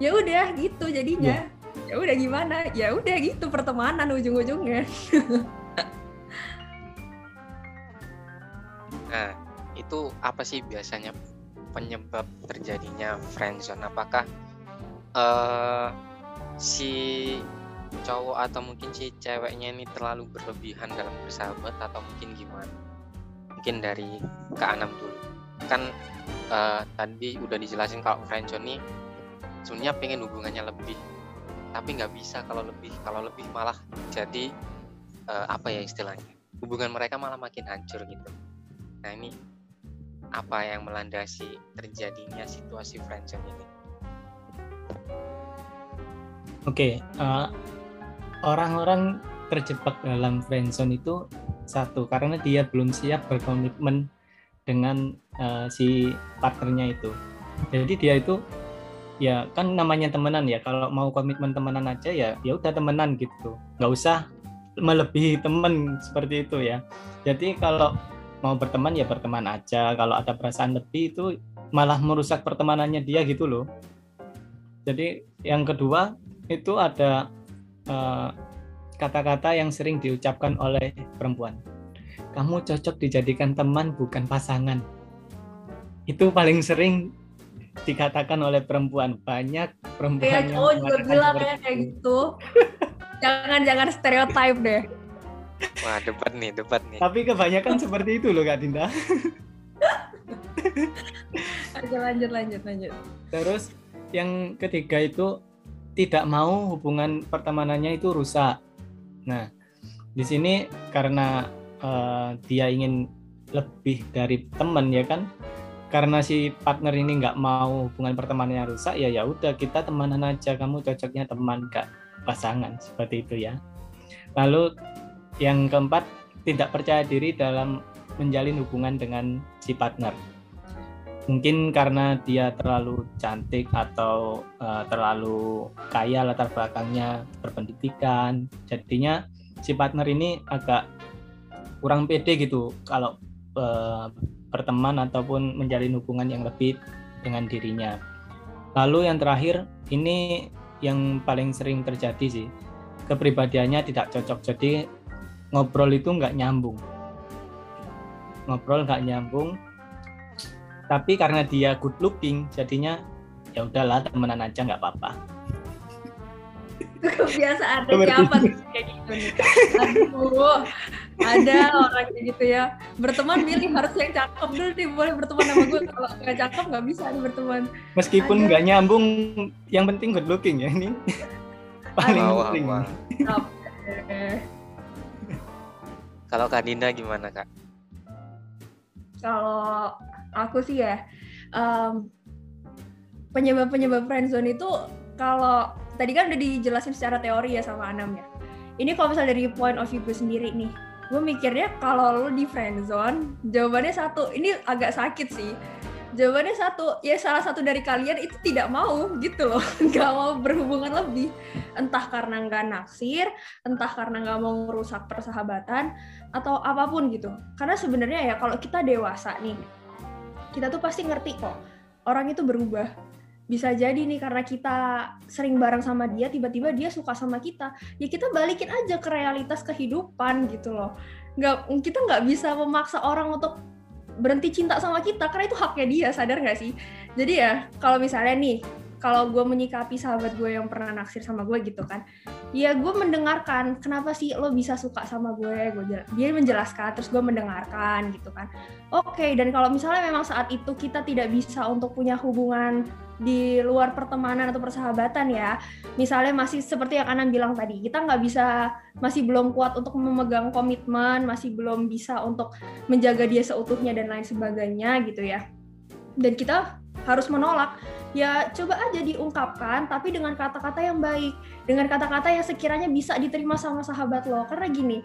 [0.00, 1.44] Ya udah gitu jadinya.
[1.84, 2.56] Ya udah gimana?
[2.72, 4.88] Ya udah gitu pertemanan ujung-ujungnya.
[9.10, 9.34] Nah,
[9.74, 11.10] itu apa sih biasanya
[11.74, 13.82] penyebab terjadinya friendzone?
[13.82, 14.22] Apakah
[15.16, 15.88] eh
[16.60, 16.92] si
[18.06, 22.74] cowok atau mungkin si ceweknya ini terlalu berlebihan dalam bersahabat atau mungkin gimana?
[23.50, 24.22] Mungkin dari
[24.56, 25.18] Kak Anam dulu.
[25.66, 25.90] Kan
[26.52, 28.76] eh, tadi udah dijelasin kalau friendzone ini
[29.66, 30.96] sebenarnya pengen hubungannya lebih
[31.70, 33.76] tapi nggak bisa kalau lebih kalau lebih malah
[34.10, 34.50] jadi
[35.28, 38.30] eh, apa ya istilahnya hubungan mereka malah makin hancur gitu
[39.00, 39.32] Nah ini
[40.30, 43.66] apa yang melandasi terjadinya situasi friendzone ini?
[46.68, 47.46] Oke, eh,
[48.44, 49.16] orang-orang
[49.48, 51.24] terjebak dalam friendzone itu
[51.64, 54.12] satu karena dia belum siap berkomitmen
[54.68, 56.12] dengan eh, si
[56.44, 57.10] partnernya itu.
[57.72, 58.40] Jadi dia itu
[59.20, 60.60] ya kan namanya temenan ya.
[60.60, 63.56] Kalau mau komitmen temenan aja ya ya udah temenan gitu.
[63.80, 64.16] Nggak usah
[64.76, 66.84] melebihi temen seperti itu ya.
[67.24, 67.96] Jadi kalau
[68.44, 69.96] mau berteman ya berteman aja.
[69.96, 71.24] Kalau ada perasaan lebih itu
[71.72, 73.64] malah merusak pertemanannya dia gitu loh.
[74.84, 76.16] Jadi yang kedua
[76.50, 77.30] itu ada
[77.86, 78.28] eh,
[78.98, 81.56] kata-kata yang sering diucapkan oleh perempuan.
[82.34, 84.82] Kamu cocok dijadikan teman bukan pasangan.
[86.04, 87.14] Itu paling sering
[87.86, 89.18] dikatakan oleh perempuan.
[89.22, 91.86] Banyak perempuan kayak yang cowok juga mengatakan bilang ya kayak itu.
[91.86, 92.18] gitu
[93.20, 94.82] jangan jangan stereotype deh
[95.84, 96.96] Wah debat nih, debat nih.
[96.96, 98.88] Tapi kebanyakan seperti itu loh Kak Dinda.
[101.76, 102.92] Oke lanjut lanjut lanjut
[103.28, 103.76] Terus
[104.08, 105.36] yang ketiga itu
[106.00, 108.56] tidak mau hubungan pertemanannya itu rusak.
[109.28, 109.52] Nah,
[110.16, 110.64] di sini
[110.96, 111.44] karena
[111.84, 113.04] eh, dia ingin
[113.52, 115.28] lebih dari teman ya kan,
[115.92, 120.56] karena si partner ini nggak mau hubungan pertemanannya rusak ya ya udah kita temanan aja.
[120.56, 121.92] Kamu cocoknya teman gak
[122.24, 123.60] pasangan seperti itu ya.
[124.40, 124.72] Lalu
[125.36, 126.08] yang keempat
[126.48, 127.84] tidak percaya diri dalam
[128.16, 130.16] menjalin hubungan dengan si partner
[131.30, 139.30] mungkin karena dia terlalu cantik atau uh, terlalu kaya latar belakangnya berpendidikan jadinya
[139.62, 140.90] si partner ini agak
[141.78, 143.14] kurang pede gitu kalau
[143.54, 144.10] uh,
[144.50, 146.74] berteman ataupun menjalin hubungan yang lebih
[147.22, 148.02] dengan dirinya.
[148.74, 150.50] Lalu yang terakhir ini
[150.82, 152.48] yang paling sering terjadi sih
[153.06, 154.88] kepribadiannya tidak cocok jadi
[155.52, 156.76] ngobrol itu nggak nyambung
[158.48, 159.60] ngobrol nggak nyambung
[160.90, 162.98] tapi karena dia good looking jadinya
[163.54, 165.14] ya udahlah temenan aja nggak apa-apa.
[167.06, 168.36] Kebiasaan siapa
[168.74, 169.32] kayak gitu nih.
[169.78, 170.66] Aduh
[171.20, 172.74] ada orang kayak gitu ya.
[172.98, 174.88] Berteman milih harus yang cakep dulu nih.
[174.90, 177.62] Boleh berteman sama gue kalau nggak cakep nggak bisa nih berteman.
[177.94, 179.04] Meskipun nggak nyambung
[179.70, 180.90] yang penting good looking ya ini.
[181.98, 182.64] Paling penting.
[186.30, 187.46] kalau Kak Dinda gimana Kak?
[189.20, 189.94] Kalau
[190.34, 191.02] aku sih ya
[191.54, 192.10] um,
[193.34, 194.68] penyebab-penyebab friendzone itu
[195.14, 198.24] kalau tadi kan udah dijelasin secara teori ya sama Anam ya.
[198.80, 200.72] Ini kalau misalnya dari point of view gue sendiri nih,
[201.12, 205.52] gue mikirnya kalau lo di friendzone, jawabannya satu, ini agak sakit sih.
[206.10, 209.62] Jawabannya satu, ya salah satu dari kalian itu tidak mau gitu loh,
[209.92, 211.28] nggak mau berhubungan lebih.
[211.76, 213.28] Entah karena nggak naksir,
[213.68, 215.92] entah karena nggak mau merusak persahabatan,
[216.32, 217.28] atau apa pun gitu.
[217.60, 219.54] Karena sebenarnya ya kalau kita dewasa nih,
[220.50, 221.56] kita tuh pasti ngerti kok,
[222.06, 222.90] orang itu berubah.
[223.50, 224.76] Bisa jadi nih karena kita
[225.26, 227.74] sering bareng sama dia tiba-tiba dia suka sama kita.
[227.98, 230.94] Ya kita balikin aja ke realitas kehidupan gitu loh.
[231.34, 233.58] Nggak kita nggak bisa memaksa orang untuk
[234.22, 236.70] berhenti cinta sama kita karena itu haknya dia sadar nggak sih?
[237.18, 238.62] Jadi ya kalau misalnya nih
[239.00, 242.04] kalau gue menyikapi sahabat gue yang pernah naksir sama gue gitu kan
[242.52, 245.72] ya gue mendengarkan kenapa sih lo bisa suka sama gue?
[245.74, 245.84] Gue
[246.14, 248.50] dia menjelaskan terus gue mendengarkan gitu kan.
[248.90, 252.84] Oke okay, dan kalau misalnya memang saat itu kita tidak bisa untuk punya hubungan
[253.20, 255.60] di luar pertemanan atau persahabatan ya
[256.00, 260.48] misalnya masih seperti yang Anam bilang tadi kita nggak bisa masih belum kuat untuk memegang
[260.56, 262.56] komitmen masih belum bisa untuk
[262.88, 265.44] menjaga dia seutuhnya dan lain sebagainya gitu ya.
[266.16, 271.34] Dan kita harus menolak ya coba aja diungkapkan tapi dengan kata-kata yang baik.
[271.64, 274.42] Dengan kata-kata yang sekiranya bisa diterima sama sahabat lo.
[274.46, 274.98] Karena gini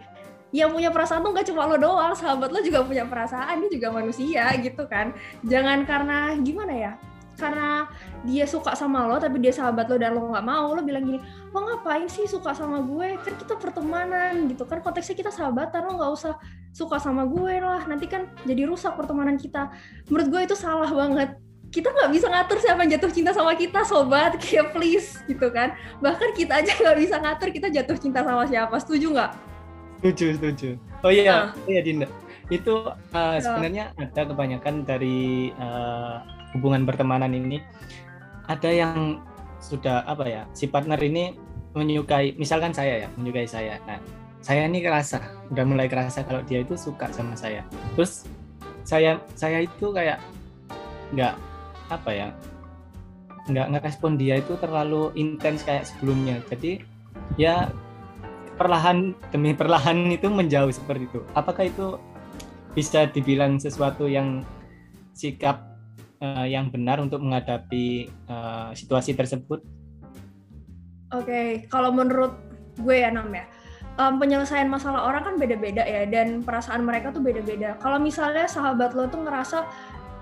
[0.56, 3.88] yang punya perasaan tuh gak cuma lo doang sahabat lo juga punya perasaan dia juga
[3.92, 5.12] manusia gitu kan.
[5.46, 6.94] Jangan karena gimana ya
[7.36, 7.92] karena
[8.24, 11.20] dia suka sama lo tapi dia sahabat lo dan lo nggak mau lo bilang gini
[11.52, 13.20] lo ngapain sih suka sama gue?
[13.22, 14.80] Kan kita pertemanan gitu kan.
[14.80, 16.34] Konteksnya kita sahabatan lo nggak usah
[16.72, 17.84] suka sama gue lah.
[17.86, 19.68] Nanti kan jadi rusak pertemanan kita.
[20.08, 21.45] Menurut gue itu salah banget
[21.76, 24.32] kita nggak bisa ngatur siapa yang jatuh cinta sama kita sobat.
[24.44, 25.76] Kayak please gitu kan.
[26.00, 28.76] Bahkan kita aja nggak bisa ngatur kita jatuh cinta sama siapa.
[28.80, 29.32] Setuju nggak?
[30.00, 30.70] Setuju setuju.
[31.04, 31.68] Oh iya uh.
[31.68, 32.08] iya Dinda.
[32.48, 36.24] Itu uh, sebenarnya ada kebanyakan dari uh,
[36.56, 37.60] hubungan pertemanan ini.
[38.48, 39.20] Ada yang
[39.60, 41.34] sudah apa ya si partner ini
[41.76, 43.84] menyukai misalkan saya ya menyukai saya.
[43.84, 44.00] Nah
[44.40, 45.20] saya ini kerasa
[45.52, 47.68] udah mulai kerasa kalau dia itu suka sama saya.
[48.00, 48.24] Terus
[48.88, 50.22] saya saya itu kayak
[51.12, 51.55] nggak
[51.90, 52.30] apa ya
[53.46, 56.82] nggak ngerespon dia itu terlalu intens kayak sebelumnya jadi
[57.38, 57.70] ya
[58.58, 62.02] perlahan demi perlahan itu menjauh seperti itu apakah itu
[62.76, 64.44] bisa dibilang sesuatu yang
[65.16, 65.76] sikap
[66.20, 69.64] uh, yang benar untuk menghadapi uh, situasi tersebut?
[71.16, 71.48] Oke, okay.
[71.72, 72.36] kalau menurut
[72.76, 73.48] gue ya Nam ya,
[73.96, 77.80] um, penyelesaian masalah orang kan beda-beda ya, dan perasaan mereka tuh beda-beda.
[77.80, 79.64] Kalau misalnya sahabat lo tuh ngerasa,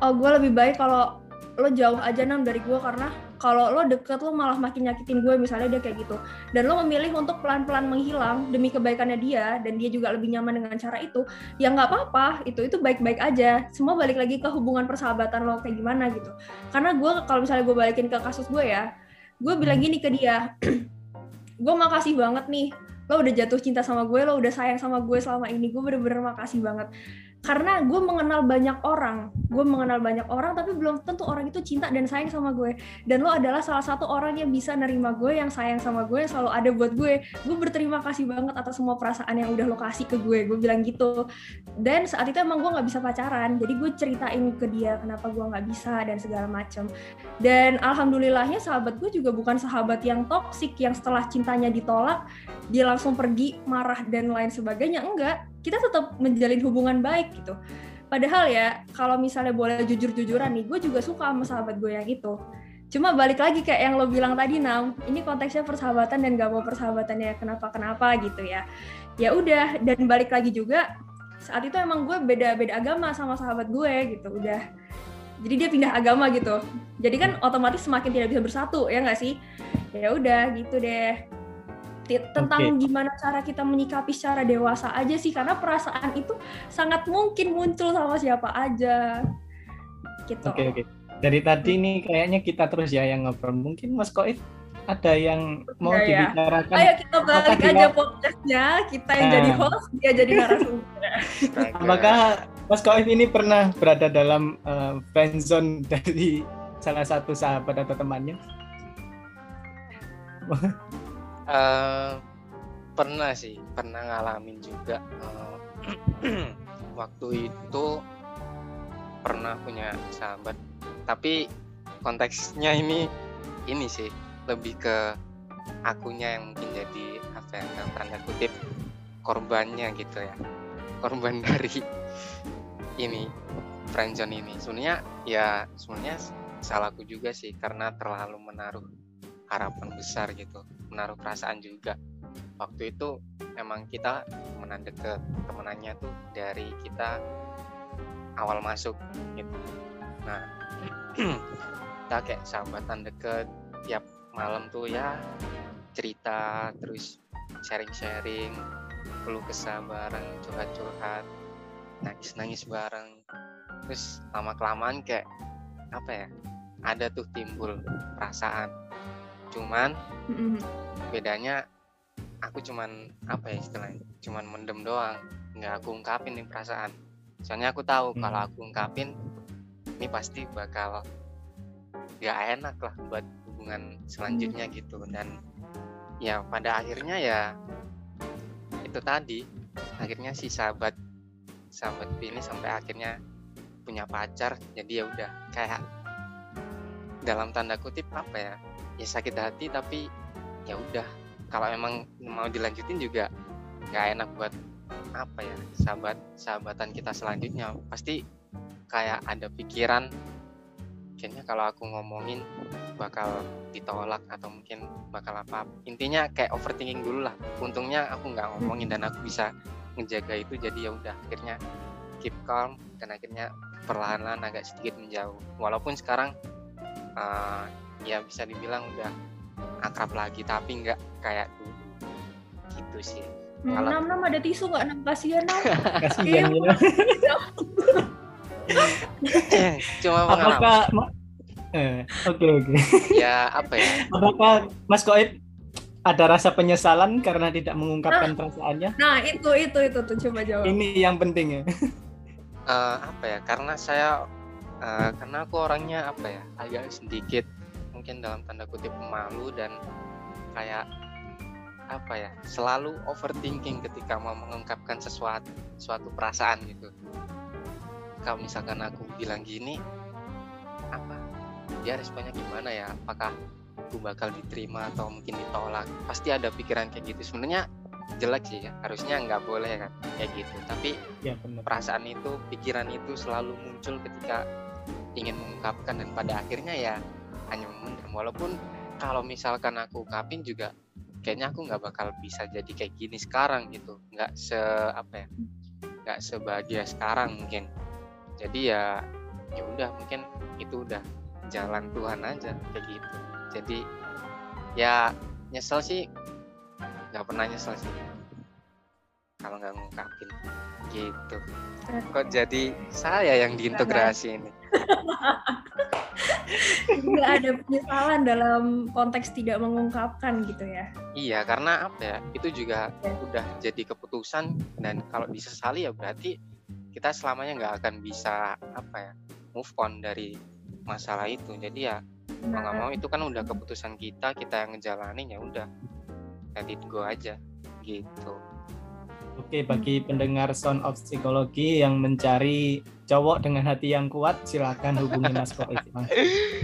[0.06, 1.23] oh gue lebih baik kalau
[1.54, 5.38] lo jauh aja Nam dari gue karena kalau lo deket lo malah makin nyakitin gue
[5.38, 6.18] misalnya dia kayak gitu.
[6.50, 10.74] Dan lo memilih untuk pelan-pelan menghilang demi kebaikannya dia dan dia juga lebih nyaman dengan
[10.82, 11.22] cara itu
[11.62, 12.42] ya nggak apa-apa.
[12.50, 13.70] Itu itu baik-baik aja.
[13.70, 16.32] Semua balik lagi ke hubungan persahabatan lo kayak gimana gitu.
[16.74, 18.98] Karena gue kalau misalnya gue balikin ke kasus gue ya
[19.44, 20.56] gue bilang gini ke dia
[21.64, 22.72] gue makasih banget nih
[23.12, 25.70] lo udah jatuh cinta sama gue lo udah sayang sama gue selama ini.
[25.70, 26.90] Gue bener-bener makasih banget
[27.44, 29.28] karena gue mengenal banyak orang.
[29.52, 32.80] Gue mengenal banyak orang tapi belum tentu orang itu cinta dan sayang sama gue.
[33.04, 36.32] Dan lo adalah salah satu orang yang bisa nerima gue yang sayang sama gue yang
[36.32, 37.14] selalu ada buat gue.
[37.44, 40.48] Gue berterima kasih banget atas semua perasaan yang udah lo kasih ke gue.
[40.48, 41.28] Gue bilang gitu.
[41.76, 43.60] Dan saat itu emang gue nggak bisa pacaran.
[43.60, 46.88] Jadi gue ceritain ke dia kenapa gue nggak bisa dan segala macem.
[47.44, 52.24] Dan alhamdulillahnya sahabat gue juga bukan sahabat yang toksik yang setelah cintanya ditolak
[52.72, 55.04] dia langsung pergi marah dan lain sebagainya.
[55.04, 57.56] Enggak kita tetap menjalin hubungan baik gitu.
[58.12, 62.38] Padahal ya kalau misalnya boleh jujur-jujuran nih gue juga suka sama sahabat gue yang itu.
[62.94, 66.62] Cuma balik lagi kayak yang lo bilang tadi nam ini konteksnya persahabatan dan gak mau
[66.62, 68.70] persahabatannya kenapa kenapa gitu ya.
[69.18, 70.94] Ya udah dan balik lagi juga
[71.42, 74.62] saat itu emang gue beda beda agama sama sahabat gue gitu udah.
[75.42, 76.62] Jadi dia pindah agama gitu.
[77.02, 79.42] Jadi kan otomatis semakin tidak bisa bersatu ya nggak sih?
[79.90, 81.43] Ya udah gitu deh
[82.08, 82.80] tentang okay.
[82.84, 86.36] gimana cara kita menyikapi secara dewasa aja sih karena perasaan itu
[86.68, 89.24] sangat mungkin muncul sama siapa aja
[90.28, 90.48] gitu.
[90.52, 90.82] Oke okay, oke.
[90.84, 90.86] Okay.
[91.24, 93.56] Dari tadi nih kayaknya kita terus ya yang ngobrol.
[93.56, 94.40] Mungkin Mas Koif
[94.84, 96.76] ada yang mau ya, dibicarakan.
[96.76, 97.88] Ayo kita balik aja dia...
[97.92, 99.36] podcastnya, kita yang nah.
[99.40, 101.02] jadi host, dia jadi narasumber.
[101.80, 102.18] Apakah
[102.68, 106.44] Mas Koif ini pernah berada dalam uh, friendzone dari
[106.84, 108.36] salah satu sahabat atau temannya?
[111.48, 112.20] uh,
[112.94, 115.02] pernah sih, pernah ngalamin juga.
[115.20, 115.58] Uh,
[117.00, 117.86] waktu itu
[119.24, 120.56] pernah punya sahabat,
[121.08, 121.48] tapi
[122.04, 123.08] konteksnya ini
[123.68, 124.12] ini sih
[124.46, 125.16] lebih ke
[125.88, 127.08] akunya yang mungkin jadi
[127.40, 128.52] apa ya tanda kutip
[129.24, 130.36] korbannya gitu ya.
[131.00, 131.82] Korban dari
[133.00, 133.28] ini
[133.92, 134.54] friendzone ini.
[134.60, 136.20] Sebenarnya ya sebenarnya
[136.64, 138.88] salahku juga sih karena terlalu menaruh
[139.52, 140.64] harapan besar gitu
[140.94, 141.98] menaruh perasaan juga.
[142.62, 143.18] Waktu itu
[143.58, 145.18] emang kita temenan deket
[145.50, 147.18] temenannya tuh dari kita
[148.38, 148.94] awal masuk
[149.34, 149.58] gitu.
[150.24, 150.46] Nah
[152.06, 153.50] kita kayak sahabatan deket
[153.90, 154.06] tiap
[154.38, 155.18] malam tuh ya
[155.98, 157.18] cerita terus
[157.66, 158.54] sharing-sharing
[159.26, 161.26] perlu kesah bareng curhat-curhat
[162.06, 163.18] nangis-nangis bareng.
[163.90, 165.28] Terus lama kelamaan kayak
[165.94, 166.28] apa ya
[166.84, 167.80] ada tuh timbul
[168.20, 168.68] perasaan
[169.54, 169.94] cuman
[170.34, 170.62] mm-hmm.
[171.14, 171.70] bedanya
[172.42, 175.16] aku cuman apa ya istilahnya cuman mendem doang
[175.54, 176.90] nggak aku ungkapin nih perasaan
[177.46, 178.20] soalnya aku tahu mm.
[178.20, 179.14] kalau aku ungkapin
[180.02, 181.06] ini pasti bakal
[182.24, 184.74] gak enak lah buat hubungan selanjutnya hmm.
[184.76, 185.44] gitu dan
[186.24, 187.42] ya pada akhirnya ya
[188.84, 189.44] itu tadi
[190.00, 190.96] akhirnya si sahabat
[191.68, 193.20] sahabat ini sampai akhirnya
[193.84, 195.84] punya pacar jadi ya udah kayak
[197.28, 198.56] dalam tanda kutip apa ya
[198.98, 200.10] ya sakit hati tapi
[200.68, 201.08] ya udah.
[201.50, 203.30] Kalau emang mau dilanjutin juga
[203.94, 204.54] nggak enak buat
[205.14, 207.78] apa ya sahabat sahabatan kita selanjutnya.
[207.90, 208.26] Pasti
[208.90, 210.10] kayak ada pikiran
[211.18, 212.44] kayaknya kalau aku ngomongin
[213.00, 213.30] bakal
[213.72, 215.66] ditolak atau mungkin bakal apa.
[215.86, 217.36] Intinya kayak overthinking dulu lah.
[217.62, 219.54] Untungnya aku nggak ngomongin dan aku bisa
[219.94, 221.56] ngejaga itu jadi ya udah akhirnya
[222.18, 223.54] keep calm dan akhirnya
[223.86, 225.38] perlahan-lahan agak sedikit menjauh.
[225.60, 226.34] Walaupun sekarang
[227.16, 227.66] uh,
[228.04, 229.12] ya bisa dibilang udah
[229.84, 231.48] akrab lagi tapi nggak kayak
[232.00, 232.12] dulu
[232.76, 233.26] gitu sih
[233.64, 233.90] Hmm, Kalau...
[233.96, 234.84] Nam, nam ada tisu nggak?
[234.92, 235.62] Nam kasihan nam.
[236.04, 236.72] kasihan ya.
[240.04, 240.88] Cuma Apakah
[241.72, 242.76] eh, Oke oke.
[243.24, 243.92] Ya apa ya?
[244.12, 245.40] Apakah Mas Koib
[246.04, 248.90] ada rasa penyesalan karena tidak mengungkapkan nah, perasaannya?
[249.00, 250.68] Nah itu itu itu tuh coba jawab.
[250.68, 251.62] Ini yang penting ya.
[252.68, 253.40] uh, apa ya?
[253.48, 254.28] Karena saya
[254.84, 257.48] uh, karena aku orangnya apa ya agak sedikit
[258.04, 259.80] mungkin dalam tanda kutip malu dan
[260.52, 260.84] kayak
[261.88, 265.48] apa ya selalu overthinking ketika mau mengungkapkan sesuatu
[265.80, 266.92] suatu perasaan gitu.
[268.28, 269.80] Kalau misalkan aku bilang gini
[270.92, 271.16] apa?
[271.88, 272.92] Dia responnya gimana ya?
[272.92, 273.32] Apakah
[273.80, 275.88] aku bakal diterima atau mungkin ditolak?
[276.04, 277.24] Pasti ada pikiran kayak gitu.
[277.24, 277.72] Sebenarnya
[278.20, 278.76] jelek sih ya.
[278.84, 280.56] Harusnya nggak boleh kan kayak gitu.
[280.68, 280.92] Tapi
[281.24, 284.44] ya, perasaan itu pikiran itu selalu muncul ketika
[285.16, 286.96] ingin mengungkapkan dan pada akhirnya ya
[287.54, 288.58] hanya memendam walaupun
[288.98, 290.74] kalau misalkan aku ungkapin juga
[291.22, 294.02] kayaknya aku nggak bakal bisa jadi kayak gini sekarang gitu.
[294.12, 294.60] Nggak se
[294.92, 295.28] apa ya
[296.04, 297.70] nggak sebahagia sekarang mungkin.
[298.36, 299.00] Jadi ya
[299.54, 300.26] ya udah mungkin
[300.58, 301.00] itu udah
[301.54, 303.18] jalan Tuhan aja kayak gitu.
[303.54, 303.80] Jadi
[304.74, 305.14] ya
[305.54, 306.02] nyesel sih.
[307.14, 308.13] Nggak pernah nyesel sih
[309.44, 310.30] kalau nggak ngungkapin.
[310.96, 311.38] Gitu.
[312.16, 314.52] Kok jadi saya yang diintegrasi ini?
[317.04, 318.64] Nggak ada penyesalan dalam
[318.94, 320.86] konteks tidak mengungkapkan gitu ya?
[321.18, 322.18] Iya karena apa ya?
[322.32, 323.12] Itu juga ya.
[323.12, 326.40] udah jadi keputusan dan kalau disesali ya berarti
[326.94, 329.12] kita selamanya nggak akan bisa apa ya
[329.58, 330.38] move on dari
[330.86, 331.58] masalah itu.
[331.58, 332.00] Jadi ya
[332.48, 335.68] mau nggak mau itu kan udah keputusan kita kita yang ngejalanin ya udah
[336.56, 337.36] let it go aja.
[337.84, 338.53] Gitu
[339.34, 345.34] Oke, bagi pendengar Sound of Psikologi yang mencari cowok dengan hati yang kuat, silakan hubungi
[345.34, 345.82] Mas Koif.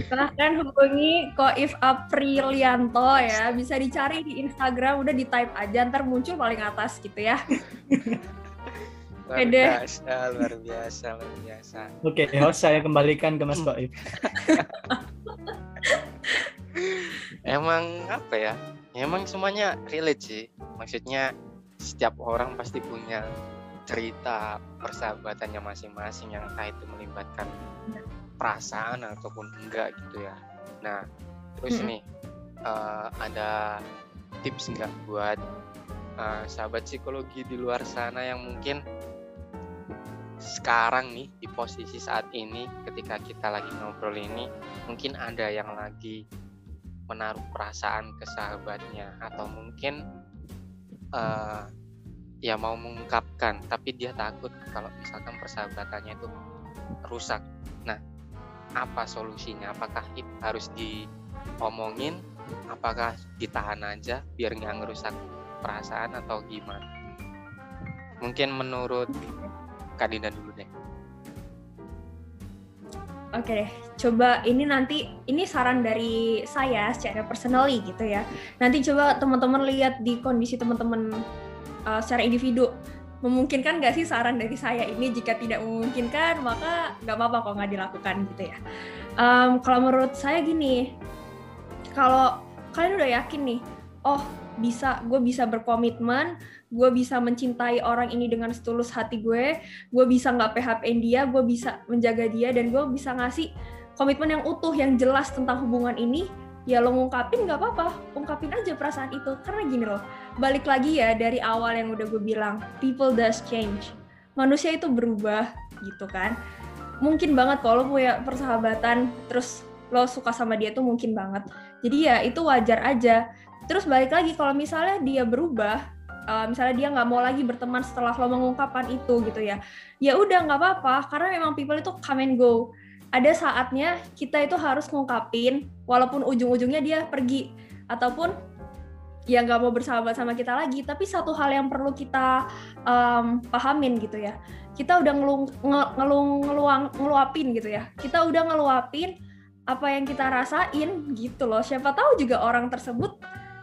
[0.06, 3.50] Silahkan hubungi Koif Aprilianto ya.
[3.50, 7.42] Bisa dicari di Instagram, udah di type aja, ntar muncul paling atas gitu ya.
[9.30, 13.94] luar biasa luar biasa luar biasa oke okay, host saya kembalikan ke Mas Koib
[17.46, 18.54] emang apa ya
[18.98, 20.44] emang semuanya relate sih
[20.82, 21.30] maksudnya
[21.80, 23.24] setiap orang pasti punya
[23.88, 27.48] cerita persahabatannya masing-masing yang entah itu melibatkan
[28.36, 30.36] perasaan ataupun enggak gitu ya
[30.84, 31.02] nah
[31.58, 31.88] terus -hmm.
[31.88, 32.00] nih
[32.62, 33.80] uh, ada
[34.44, 35.40] tips nggak buat
[36.20, 38.84] uh, sahabat psikologi di luar sana yang mungkin
[40.40, 44.48] sekarang nih di posisi saat ini ketika kita lagi ngobrol ini
[44.88, 46.24] mungkin ada yang lagi
[47.04, 50.00] menaruh perasaan ke sahabatnya atau mungkin
[51.14, 51.68] uh,
[52.40, 56.28] ya mau mengungkapkan tapi dia takut kalau misalkan persahabatannya itu
[57.06, 57.44] rusak.
[57.84, 58.00] Nah
[58.72, 59.74] apa solusinya?
[59.74, 60.06] Apakah
[60.40, 62.18] harus diomongin?
[62.66, 65.14] Apakah ditahan aja biar nggak ngerusak
[65.62, 66.86] perasaan atau gimana?
[68.18, 69.08] Mungkin menurut
[69.96, 70.79] Kak Dinda dulu deh
[73.30, 78.26] Oke deh, coba ini nanti ini saran dari saya secara personally gitu ya.
[78.58, 81.14] Nanti coba teman-teman lihat di kondisi teman-teman
[81.86, 82.74] uh, secara individu.
[83.22, 85.14] Memungkinkan nggak sih saran dari saya ini?
[85.14, 88.58] Jika tidak memungkinkan, maka nggak apa-apa kok nggak dilakukan gitu ya.
[89.14, 90.98] Um, kalau menurut saya gini,
[91.94, 92.42] kalau
[92.74, 93.60] kalian udah yakin nih,
[94.02, 94.26] oh
[94.58, 96.40] bisa, gue bisa berkomitmen,
[96.70, 99.58] gue bisa mencintai orang ini dengan setulus hati gue,
[99.90, 103.50] gue bisa nggak php dia, gue bisa menjaga dia, dan gue bisa ngasih
[103.98, 106.30] komitmen yang utuh, yang jelas tentang hubungan ini,
[106.64, 109.34] ya lo ngungkapin nggak apa-apa, ungkapin aja perasaan itu.
[109.42, 110.02] Karena gini loh,
[110.38, 113.90] balik lagi ya dari awal yang udah gue bilang, people does change.
[114.38, 115.50] Manusia itu berubah
[115.82, 116.38] gitu kan.
[117.02, 121.50] Mungkin banget kalau punya persahabatan, terus lo suka sama dia tuh mungkin banget.
[121.82, 123.32] Jadi ya itu wajar aja.
[123.66, 125.80] Terus balik lagi kalau misalnya dia berubah,
[126.30, 129.58] uh, misalnya dia nggak mau lagi berteman setelah lo mengungkapkan itu gitu ya.
[129.98, 132.70] Ya udah nggak apa-apa karena memang people itu come and go.
[133.10, 137.50] Ada saatnya kita itu harus ngungkapin walaupun ujung-ujungnya dia pergi.
[137.90, 138.30] Ataupun
[139.26, 142.46] ya nggak mau bersahabat sama kita lagi tapi satu hal yang perlu kita
[142.86, 144.38] um, pahamin gitu ya.
[144.78, 145.50] Kita udah ngelung,
[145.98, 147.90] ngelung ngeluang ngeluapin gitu ya.
[147.98, 149.18] Kita udah ngeluapin
[149.66, 151.60] apa yang kita rasain gitu loh.
[151.60, 153.18] Siapa tahu juga orang tersebut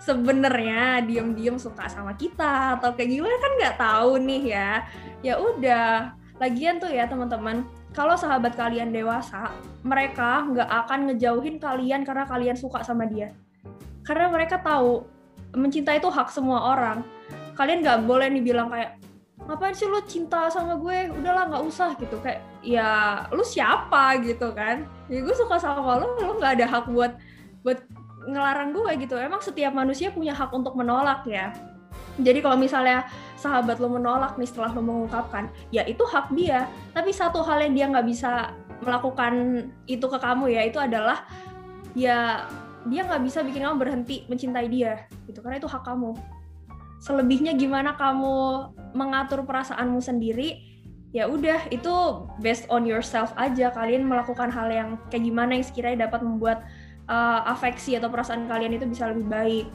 [0.08, 4.72] sebenarnya diem-diem suka sama kita atau kayak gimana kan nggak tahu nih ya.
[5.20, 9.52] Ya udah lagian tuh ya teman-teman kalau sahabat kalian dewasa
[9.84, 13.36] mereka nggak akan ngejauhin kalian karena kalian suka sama dia.
[14.08, 15.04] Karena mereka tahu
[15.52, 17.04] mencinta itu hak semua orang.
[17.60, 18.96] Kalian nggak boleh nih bilang kayak
[19.44, 21.12] ngapain sih lo cinta sama gue?
[21.20, 22.16] Udahlah nggak usah gitu.
[22.24, 22.88] Kayak ya
[23.36, 24.24] lu siapa?
[24.24, 24.88] gitu kan.
[25.12, 27.20] Ya gue suka sama lo lo nggak ada hak buat
[27.66, 27.84] buat
[28.28, 29.16] ngelarang gue gitu.
[29.16, 31.56] Emang setiap manusia punya hak untuk menolak ya.
[32.20, 33.08] Jadi kalau misalnya
[33.38, 36.68] sahabat lo menolak nih setelah lo mengungkapkan ya itu hak dia.
[36.92, 38.52] Tapi satu hal yang dia nggak bisa
[38.84, 39.34] melakukan
[39.90, 41.26] itu ke kamu ya itu adalah
[41.98, 42.46] ya
[42.86, 46.14] dia nggak bisa bikin kamu berhenti mencintai dia gitu karena itu hak kamu.
[46.98, 50.66] Selebihnya gimana kamu mengatur perasaanmu sendiri
[51.14, 51.94] ya udah itu
[52.42, 53.70] based on yourself aja.
[53.70, 56.66] Kalian melakukan hal yang kayak gimana yang sekiranya dapat membuat
[57.08, 59.68] uh, afeksi atau perasaan kalian itu bisa lebih baik.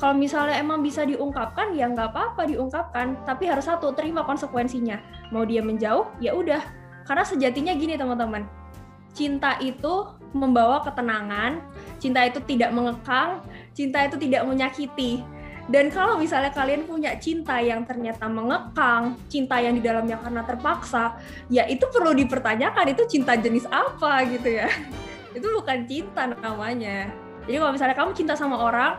[0.00, 4.96] Kalau misalnya emang bisa diungkapkan ya nggak apa-apa diungkapkan, tapi harus satu terima konsekuensinya.
[5.28, 6.64] Mau dia menjauh ya udah,
[7.04, 8.48] karena sejatinya gini teman-teman,
[9.12, 11.60] cinta itu membawa ketenangan,
[12.00, 13.44] cinta itu tidak mengekang,
[13.76, 15.20] cinta itu tidak menyakiti.
[15.70, 21.20] Dan kalau misalnya kalian punya cinta yang ternyata mengekang, cinta yang di dalamnya karena terpaksa,
[21.52, 24.66] ya itu perlu dipertanyakan itu cinta jenis apa gitu ya
[25.34, 27.10] itu bukan cinta namanya.
[27.46, 28.98] Jadi kalau misalnya kamu cinta sama orang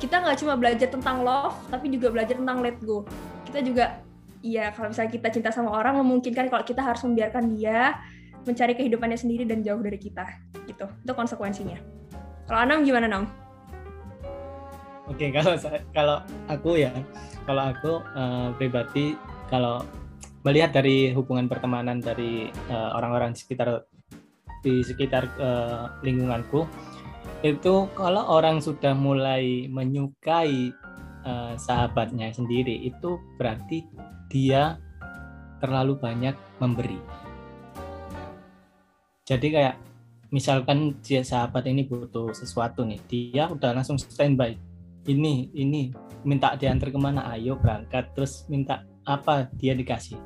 [0.00, 3.04] kita nggak cuma belajar tentang love tapi juga belajar tentang let go.
[3.44, 4.00] Kita juga
[4.40, 8.00] iya kalau misalnya kita cinta sama orang memungkinkan kalau kita harus membiarkan dia
[8.48, 10.24] mencari kehidupannya sendiri dan jauh dari kita.
[10.64, 10.86] Gitu.
[10.88, 11.76] Itu konsekuensinya.
[12.48, 13.28] Kalau Anam gimana Nam?
[15.10, 15.58] Oke kalau
[15.90, 16.16] kalau
[16.46, 16.94] aku ya
[17.42, 19.18] kalau aku uh, pribadi
[19.50, 19.82] kalau
[20.46, 23.84] melihat dari hubungan pertemanan dari uh, orang-orang sekitar
[24.60, 26.68] di sekitar uh, lingkunganku
[27.40, 30.72] itu kalau orang sudah mulai menyukai
[31.24, 33.88] uh, sahabatnya sendiri itu berarti
[34.28, 34.76] dia
[35.60, 37.00] terlalu banyak memberi.
[39.24, 39.76] Jadi kayak
[40.32, 44.56] misalkan dia sahabat ini butuh sesuatu nih, dia udah langsung standby.
[45.06, 45.92] Ini ini
[46.24, 48.12] minta diantar ke mana, ayo berangkat.
[48.12, 50.18] Terus minta apa dia dikasih.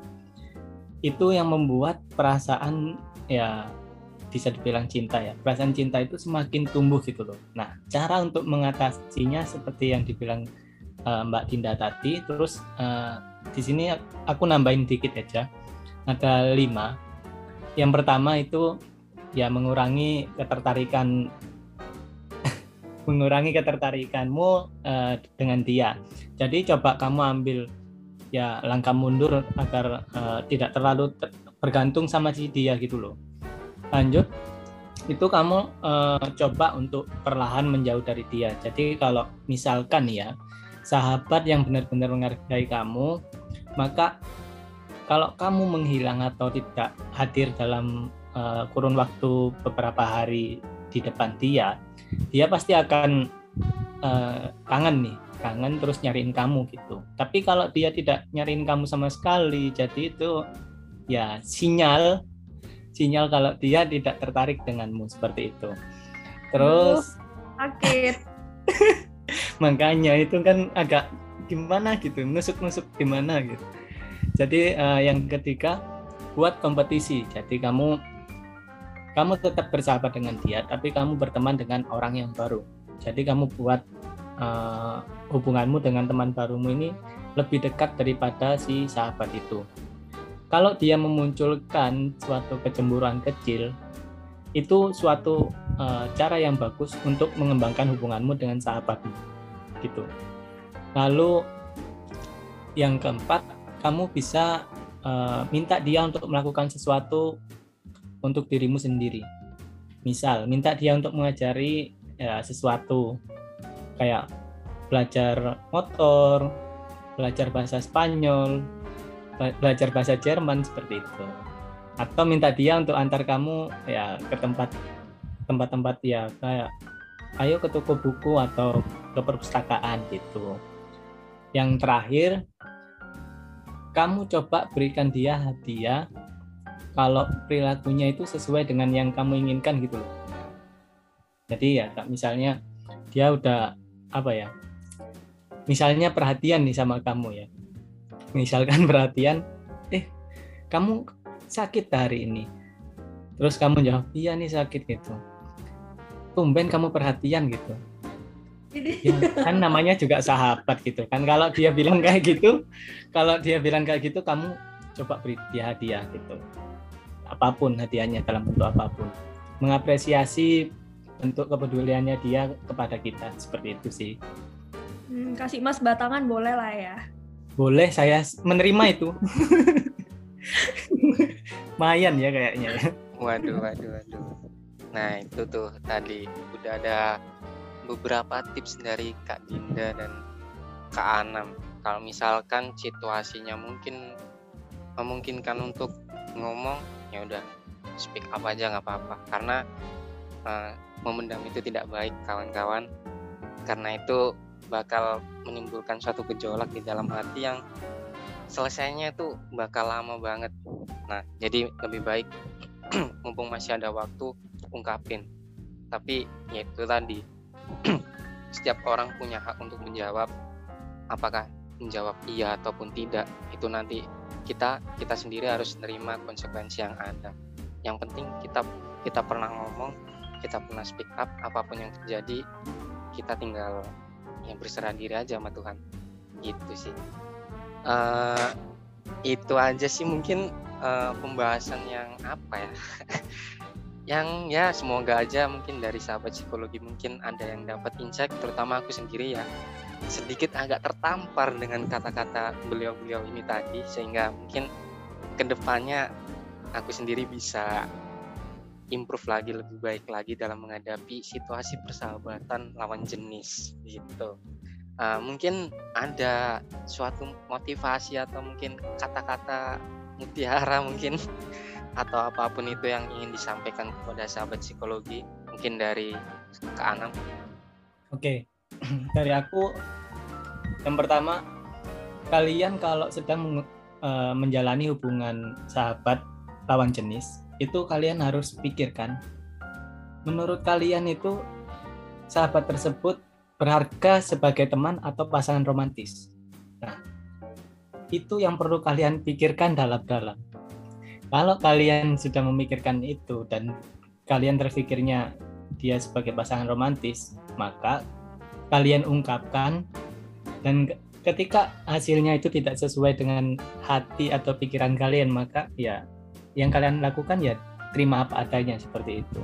[0.99, 2.97] Itu yang membuat perasaan
[3.29, 3.69] ya
[4.35, 5.31] bisa dibilang cinta ya.
[5.31, 7.39] Perasaan cinta itu semakin tumbuh gitu loh.
[7.55, 10.43] Nah cara untuk mengatasinya seperti yang dibilang
[11.07, 13.23] uh, Mbak Dinda tadi terus uh,
[13.55, 13.95] di sini
[14.27, 15.47] aku nambahin dikit aja.
[16.03, 16.99] Ada lima.
[17.79, 18.75] Yang pertama itu
[19.31, 21.31] ya mengurangi ketertarikan
[23.07, 24.49] mengurangi ketertarikanmu
[24.83, 25.95] uh, dengan dia.
[26.35, 27.59] Jadi coba kamu ambil
[28.35, 31.31] ya langkah mundur agar uh, tidak terlalu ter
[31.63, 33.15] bergantung sama si dia gitu loh
[33.93, 34.25] lanjut
[35.05, 38.57] itu kamu uh, coba untuk perlahan menjauh dari dia.
[38.65, 40.33] Jadi kalau misalkan ya
[40.81, 43.21] sahabat yang benar-benar menghargai kamu,
[43.77, 44.17] maka
[45.05, 50.57] kalau kamu menghilang atau tidak hadir dalam uh, kurun waktu beberapa hari
[50.89, 51.77] di depan dia,
[52.33, 53.29] dia pasti akan
[54.01, 57.05] uh, kangen nih, kangen terus nyariin kamu gitu.
[57.13, 60.41] Tapi kalau dia tidak nyariin kamu sama sekali, jadi itu
[61.05, 62.25] ya sinyal
[62.95, 65.69] sinyal kalau dia tidak tertarik denganmu seperti itu.
[66.55, 67.19] Terus
[67.59, 68.15] sakit.
[69.63, 71.11] makanya itu kan agak
[71.51, 73.65] gimana gitu, nusuk-nusuk gimana gitu.
[74.39, 75.83] Jadi uh, yang ketiga
[76.33, 77.27] buat kompetisi.
[77.27, 77.99] Jadi kamu
[79.15, 82.63] kamu tetap bersahabat dengan dia, tapi kamu berteman dengan orang yang baru.
[82.99, 83.83] Jadi kamu buat
[84.39, 86.91] uh, hubunganmu dengan teman barumu ini
[87.35, 89.63] lebih dekat daripada si sahabat itu
[90.47, 93.73] kalau dia memunculkan suatu kecemburuan kecil
[94.55, 99.11] itu suatu uh, cara yang bagus untuk mengembangkan hubunganmu dengan sahabatmu
[99.83, 100.07] gitu.
[100.95, 101.43] Lalu
[102.79, 103.43] yang keempat
[103.83, 104.63] kamu bisa
[105.03, 107.35] uh, minta dia untuk melakukan sesuatu
[108.23, 109.19] untuk dirimu sendiri.
[110.07, 113.19] Misal minta dia untuk mengajari ya, sesuatu.
[113.99, 114.31] Kayak
[114.87, 116.51] belajar motor
[117.15, 118.59] belajar bahasa Spanyol
[119.37, 121.25] belajar bahasa Jerman seperti itu.
[121.95, 124.71] Atau minta dia untuk antar kamu ya ke tempat
[125.45, 126.69] tempat-tempat ya kayak
[127.39, 128.83] ayo ke toko buku atau
[129.15, 130.59] ke perpustakaan gitu.
[131.55, 132.31] Yang terakhir
[133.95, 136.11] kamu coba berikan dia hadiah
[136.95, 140.11] kalau perilakunya itu sesuai dengan yang kamu inginkan gitu loh.
[141.47, 142.59] Jadi ya misalnya
[143.11, 143.79] dia udah
[144.11, 144.47] apa ya
[145.67, 147.47] misalnya perhatian nih sama kamu ya
[148.35, 149.47] misalkan perhatian
[149.89, 150.11] eh
[150.67, 151.07] kamu
[151.47, 152.43] sakit hari ini.
[153.39, 155.15] Terus kamu jawab iya nih sakit gitu.
[156.35, 157.73] Tumben kamu perhatian gitu.
[158.75, 161.23] Ya, kan namanya juga sahabat gitu kan.
[161.23, 162.67] Kalau dia bilang kayak gitu
[163.15, 164.51] kalau dia bilang kayak gitu kamu
[164.99, 166.35] coba beri dia hadiah gitu.
[167.27, 169.07] Apa pun hadiahnya dalam bentuk apa pun.
[169.63, 170.71] Mengapresiasi
[171.23, 174.13] bentuk kepeduliannya dia kepada kita seperti itu sih.
[175.07, 177.14] Hmm, kasih mas batangan boleh lah ya
[177.55, 179.09] boleh saya menerima itu.
[181.81, 182.91] Mayan ya kayaknya ya.
[183.19, 184.23] Waduh, waduh, waduh.
[184.95, 186.23] Nah, itu tuh tadi
[186.55, 186.99] udah ada
[187.87, 190.11] beberapa tips dari Kak Dinda dan
[190.91, 191.55] Kak Anam.
[191.83, 194.15] Kalau misalkan situasinya mungkin
[194.95, 195.91] memungkinkan untuk
[196.35, 196.79] ngomong,
[197.11, 197.43] ya udah
[197.99, 199.15] speak up aja nggak apa-apa.
[199.27, 199.57] Karena
[200.47, 200.71] uh,
[201.03, 202.87] memendam itu tidak baik kawan-kawan.
[203.67, 204.31] Karena itu
[204.75, 207.63] bakal menimbulkan suatu gejolak di dalam hati yang
[208.51, 210.51] selesainya itu bakal lama banget.
[211.07, 212.27] Nah, jadi lebih baik
[213.23, 214.35] mumpung masih ada waktu
[214.75, 215.23] ungkapin.
[215.87, 217.23] Tapi ya itu tadi
[218.55, 220.27] setiap orang punya hak untuk menjawab
[221.07, 221.47] apakah
[221.79, 223.23] menjawab iya ataupun tidak.
[223.55, 224.03] Itu nanti
[224.43, 227.31] kita kita sendiri harus menerima konsekuensi yang ada.
[227.87, 228.61] Yang penting kita
[229.07, 229.93] kita pernah ngomong,
[230.41, 232.41] kita pernah speak up apa pun yang terjadi,
[233.13, 233.85] kita tinggal
[234.45, 235.75] yang berserah diri aja sama Tuhan.
[236.41, 236.95] Gitu sih.
[237.85, 238.51] Uh,
[239.21, 240.49] itu aja sih mungkin
[240.81, 242.69] uh, pembahasan yang apa ya?
[244.05, 248.93] Yang ya semoga aja mungkin dari sahabat psikologi mungkin ada yang dapat insight terutama aku
[248.93, 249.41] sendiri ya.
[250.05, 254.69] Sedikit agak tertampar dengan kata-kata beliau-beliau ini tadi sehingga mungkin
[255.41, 256.13] ke depannya
[256.77, 257.89] aku sendiri bisa
[258.93, 264.37] improve lagi lebih baik lagi dalam menghadapi situasi persahabatan lawan jenis gitu.
[264.95, 269.75] Uh, mungkin ada suatu motivasi atau mungkin kata-kata
[270.15, 271.19] mutiara mungkin
[272.01, 276.15] atau apa pun itu yang ingin disampaikan kepada sahabat psikologi mungkin dari
[276.55, 277.11] ke Anam.
[278.11, 278.47] Oke,
[279.17, 279.75] dari aku
[280.87, 281.41] yang pertama
[282.29, 283.65] kalian kalau sedang
[283.99, 286.21] uh, menjalani hubungan sahabat
[286.69, 289.19] lawan jenis itu kalian harus pikirkan.
[290.25, 291.39] Menurut kalian itu
[292.25, 293.21] sahabat tersebut
[293.55, 296.33] berharga sebagai teman atau pasangan romantis?
[296.81, 296.97] Nah
[298.09, 300.37] itu yang perlu kalian pikirkan dalam-dalam.
[301.29, 303.75] Kalau kalian sudah memikirkan itu dan
[304.29, 305.33] kalian terpikirnya
[305.77, 308.01] dia sebagai pasangan romantis maka
[308.69, 309.85] kalian ungkapkan
[310.65, 310.89] dan
[311.21, 316.05] ketika hasilnya itu tidak sesuai dengan hati atau pikiran kalian maka ya
[316.55, 317.59] yang kalian lakukan ya
[317.91, 319.41] terima apa adanya seperti itu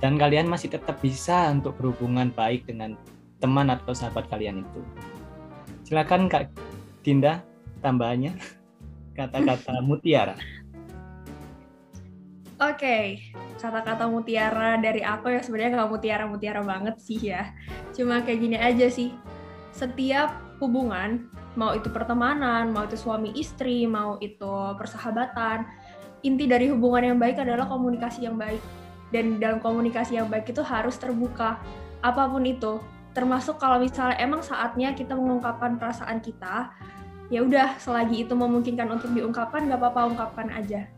[0.00, 2.94] dan kalian masih tetap bisa untuk berhubungan baik dengan
[3.40, 4.80] teman atau sahabat kalian itu
[5.88, 6.52] silakan kak
[7.00, 7.40] Dinda
[7.80, 8.36] tambahannya
[9.18, 10.36] kata-kata mutiara
[12.56, 13.20] Oke,
[13.60, 17.52] kata-kata mutiara dari aku ya sebenarnya nggak mutiara-mutiara banget sih ya.
[17.92, 19.12] Cuma kayak gini aja sih.
[19.76, 25.68] Setiap hubungan, mau itu pertemanan, mau itu suami istri, mau itu persahabatan,
[26.26, 28.60] inti dari hubungan yang baik adalah komunikasi yang baik.
[29.14, 31.62] Dan dalam komunikasi yang baik itu harus terbuka,
[32.02, 32.82] apa pun itu.
[33.14, 36.74] Termasuk kalau misalnya emang saatnya kita mengungkapkan perasaan kita,
[37.30, 40.90] ya udah selagi itu memungkinkan untuk diungkapkan, nggak apa-apa ungkapkan aja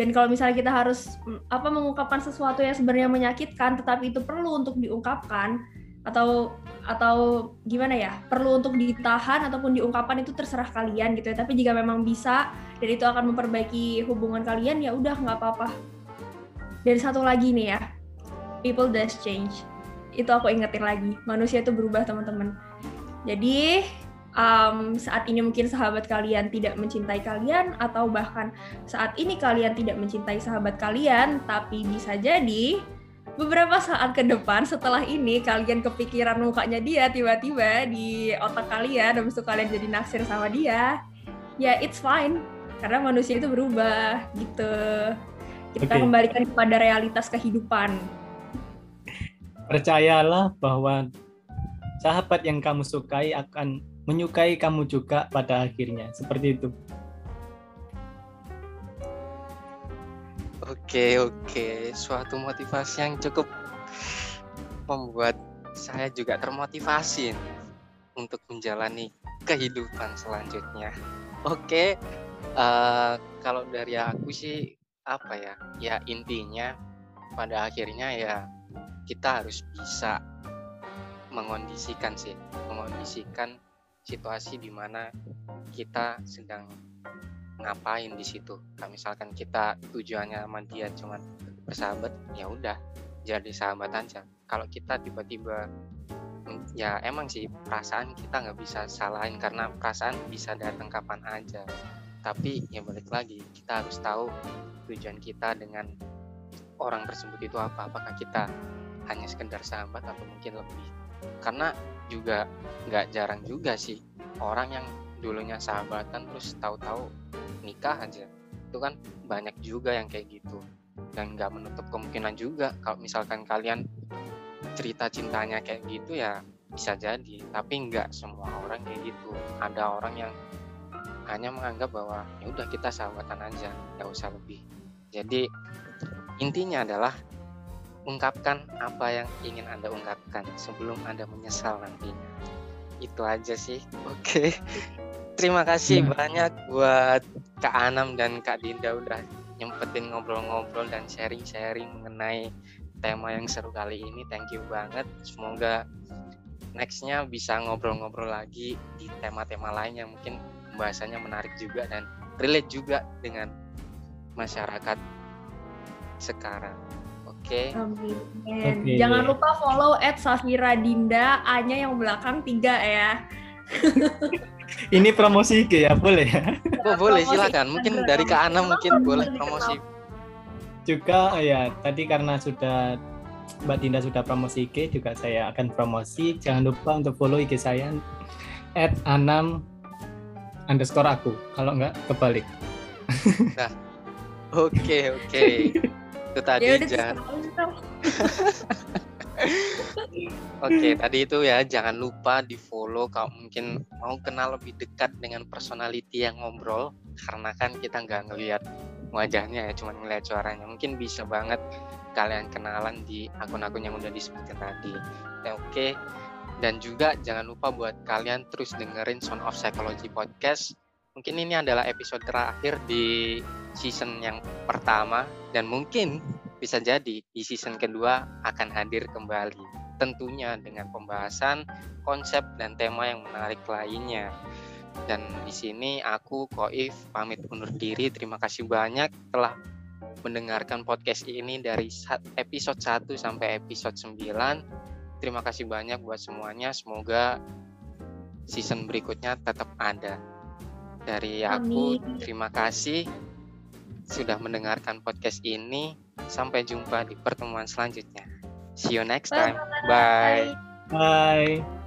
[0.00, 4.62] dan kalau misalnya kita harus mm, apa mengungkapkan sesuatu yang sebenarnya menyakitkan tetapi itu perlu
[4.62, 5.60] untuk diungkapkan
[6.00, 6.56] atau
[6.88, 7.16] atau
[7.68, 11.36] gimana ya perlu untuk ditahan ataupun diungkapkan itu terserah kalian gitu ya.
[11.36, 15.68] Tapi jika memang bisa dan itu akan memperbaiki hubungan kalian ya udah nggak apa-apa.
[16.82, 17.80] Dan satu lagi nih ya
[18.64, 19.64] people does change.
[20.16, 22.56] Itu aku ingetin lagi manusia itu berubah teman-teman.
[23.28, 23.84] Jadi
[24.34, 28.54] um, saat ini mungkin sahabat kalian tidak mencintai kalian atau bahkan
[28.86, 32.80] saat ini kalian tidak mencintai sahabat kalian tapi bisa jadi
[33.40, 39.32] beberapa saat ke depan setelah ini kalian kepikiran mukanya dia tiba-tiba di otak kalian habis
[39.32, 41.00] itu kalian jadi naksir sama dia
[41.56, 42.44] ya it's fine
[42.84, 44.76] karena manusia itu berubah gitu
[45.72, 46.00] kita okay.
[46.04, 47.96] kembalikan kepada realitas kehidupan
[49.72, 51.08] percayalah bahwa
[52.04, 56.10] sahabat yang kamu sukai akan menyukai kamu juga pada akhirnya.
[56.10, 56.68] Seperti itu.
[60.70, 61.90] Oke, oke.
[61.98, 63.50] Suatu motivasi yang cukup
[64.86, 65.34] membuat
[65.74, 67.34] saya juga termotivasi
[68.14, 69.10] untuk menjalani
[69.42, 70.94] kehidupan selanjutnya.
[71.42, 71.98] Oke,
[72.54, 75.54] uh, kalau dari aku sih apa ya?
[75.82, 76.78] Ya intinya
[77.34, 78.34] pada akhirnya ya
[79.10, 80.22] kita harus bisa
[81.34, 82.38] mengondisikan sih,
[82.70, 83.58] mengondisikan
[84.06, 85.10] situasi di mana
[85.74, 86.70] kita sedang
[87.62, 88.58] ngapain di situ.
[88.76, 91.16] Kalau misalkan kita tujuannya sama dia cuma
[91.64, 92.76] bersahabat, ya udah
[93.22, 94.24] jadi sahabat aja.
[94.48, 95.70] Kalau kita tiba-tiba
[96.74, 101.62] ya emang sih perasaan kita nggak bisa salahin karena perasaan bisa datang kapan aja.
[102.20, 104.28] Tapi ya balik lagi kita harus tahu
[104.90, 105.86] tujuan kita dengan
[106.82, 107.86] orang tersebut itu apa.
[107.86, 108.50] Apakah kita
[109.06, 110.86] hanya sekedar sahabat atau mungkin lebih?
[111.40, 111.72] Karena
[112.10, 112.48] juga
[112.90, 114.02] nggak jarang juga sih
[114.42, 114.86] orang yang
[115.20, 117.06] dulunya sahabatan terus tahu-tahu
[117.62, 118.26] nikah aja
[118.70, 118.94] itu kan
[119.26, 120.62] banyak juga yang kayak gitu
[121.14, 123.86] dan nggak menutup kemungkinan juga kalau misalkan kalian
[124.78, 130.14] cerita cintanya kayak gitu ya bisa jadi tapi nggak semua orang kayak gitu ada orang
[130.28, 130.32] yang
[131.26, 134.62] hanya menganggap bahwa ya udah kita sahabatan aja nggak usah lebih
[135.10, 135.50] jadi
[136.38, 137.14] intinya adalah
[138.08, 142.28] ungkapkan apa yang ingin Anda ungkapkan sebelum Anda menyesal nantinya.
[143.02, 143.82] Itu aja sih.
[144.12, 144.56] Oke.
[145.40, 146.12] Terima kasih ya.
[146.12, 147.22] banyak buat
[147.64, 149.24] Kak Anam dan Kak Dinda udah
[149.56, 152.52] nyempetin ngobrol-ngobrol dan sharing-sharing mengenai
[153.00, 154.28] tema yang seru kali ini.
[154.28, 155.08] Thank you banget.
[155.24, 155.88] Semoga
[156.76, 160.36] nextnya bisa ngobrol-ngobrol lagi di tema-tema lain yang mungkin
[160.76, 162.04] bahasanya menarik juga dan
[162.36, 163.48] relate juga dengan
[164.36, 165.00] masyarakat
[166.20, 166.76] sekarang.
[167.24, 167.72] Oke.
[167.72, 168.12] Okay.
[168.44, 169.00] Okay.
[169.00, 173.24] Jangan lupa follow at Safira Dinda, A-nya yang belakang tiga ya.
[174.96, 176.56] Ini promosi IG ya, boleh ya?
[176.86, 177.74] Oh, boleh, silakan.
[177.74, 179.78] Mungkin dari Kak Ana mungkin boleh promosi.
[180.86, 182.98] Juga ya, tadi karena sudah
[183.66, 186.38] Mbak Dinda sudah promosi IG, juga saya akan promosi.
[186.38, 187.92] Jangan lupa untuk follow IG saya
[188.78, 189.62] at anam
[190.70, 191.34] underscore aku.
[191.54, 192.46] Kalau enggak, kebalik.
[193.58, 193.70] Nah,
[194.54, 195.26] oke, okay, oke.
[195.26, 195.74] Okay.
[196.30, 197.16] itu tadi ya jangan
[200.66, 205.48] Oke, tadi itu ya jangan lupa di follow kalau mungkin mau kenal lebih dekat dengan
[205.48, 208.62] personality yang ngobrol karena kan kita nggak ngelihat
[209.10, 210.68] wajahnya ya, cuma ngelihat suaranya.
[210.68, 211.58] Mungkin bisa banget
[212.14, 214.94] kalian kenalan di akun-akun yang udah disebutkan tadi.
[215.42, 215.96] Ya, Oke,
[216.60, 220.76] dan juga jangan lupa buat kalian terus dengerin Sound of Psychology Podcast.
[221.16, 223.38] Mungkin ini adalah episode terakhir di
[223.74, 224.38] season yang
[224.68, 226.22] pertama dan mungkin
[226.60, 229.64] bisa jadi di season kedua akan hadir kembali
[229.96, 231.64] tentunya dengan pembahasan
[232.04, 234.32] konsep dan tema yang menarik lainnya.
[235.08, 238.12] Dan di sini aku Koif pamit undur diri.
[238.12, 239.56] Terima kasih banyak telah
[240.20, 241.88] mendengarkan podcast ini dari
[242.36, 244.20] episode 1 sampai episode 9
[245.20, 246.72] terima kasih banyak buat semuanya.
[246.72, 247.38] Semoga
[248.48, 250.16] season berikutnya tetap ada.
[251.00, 252.20] Dari aku Amin.
[252.20, 253.04] terima kasih
[254.10, 255.94] sudah mendengarkan podcast ini.
[256.26, 258.26] Sampai jumpa di pertemuan selanjutnya.
[258.74, 259.56] See you next time.
[259.86, 260.52] Bye.
[260.90, 261.62] Bye.
[261.62, 261.79] Bye.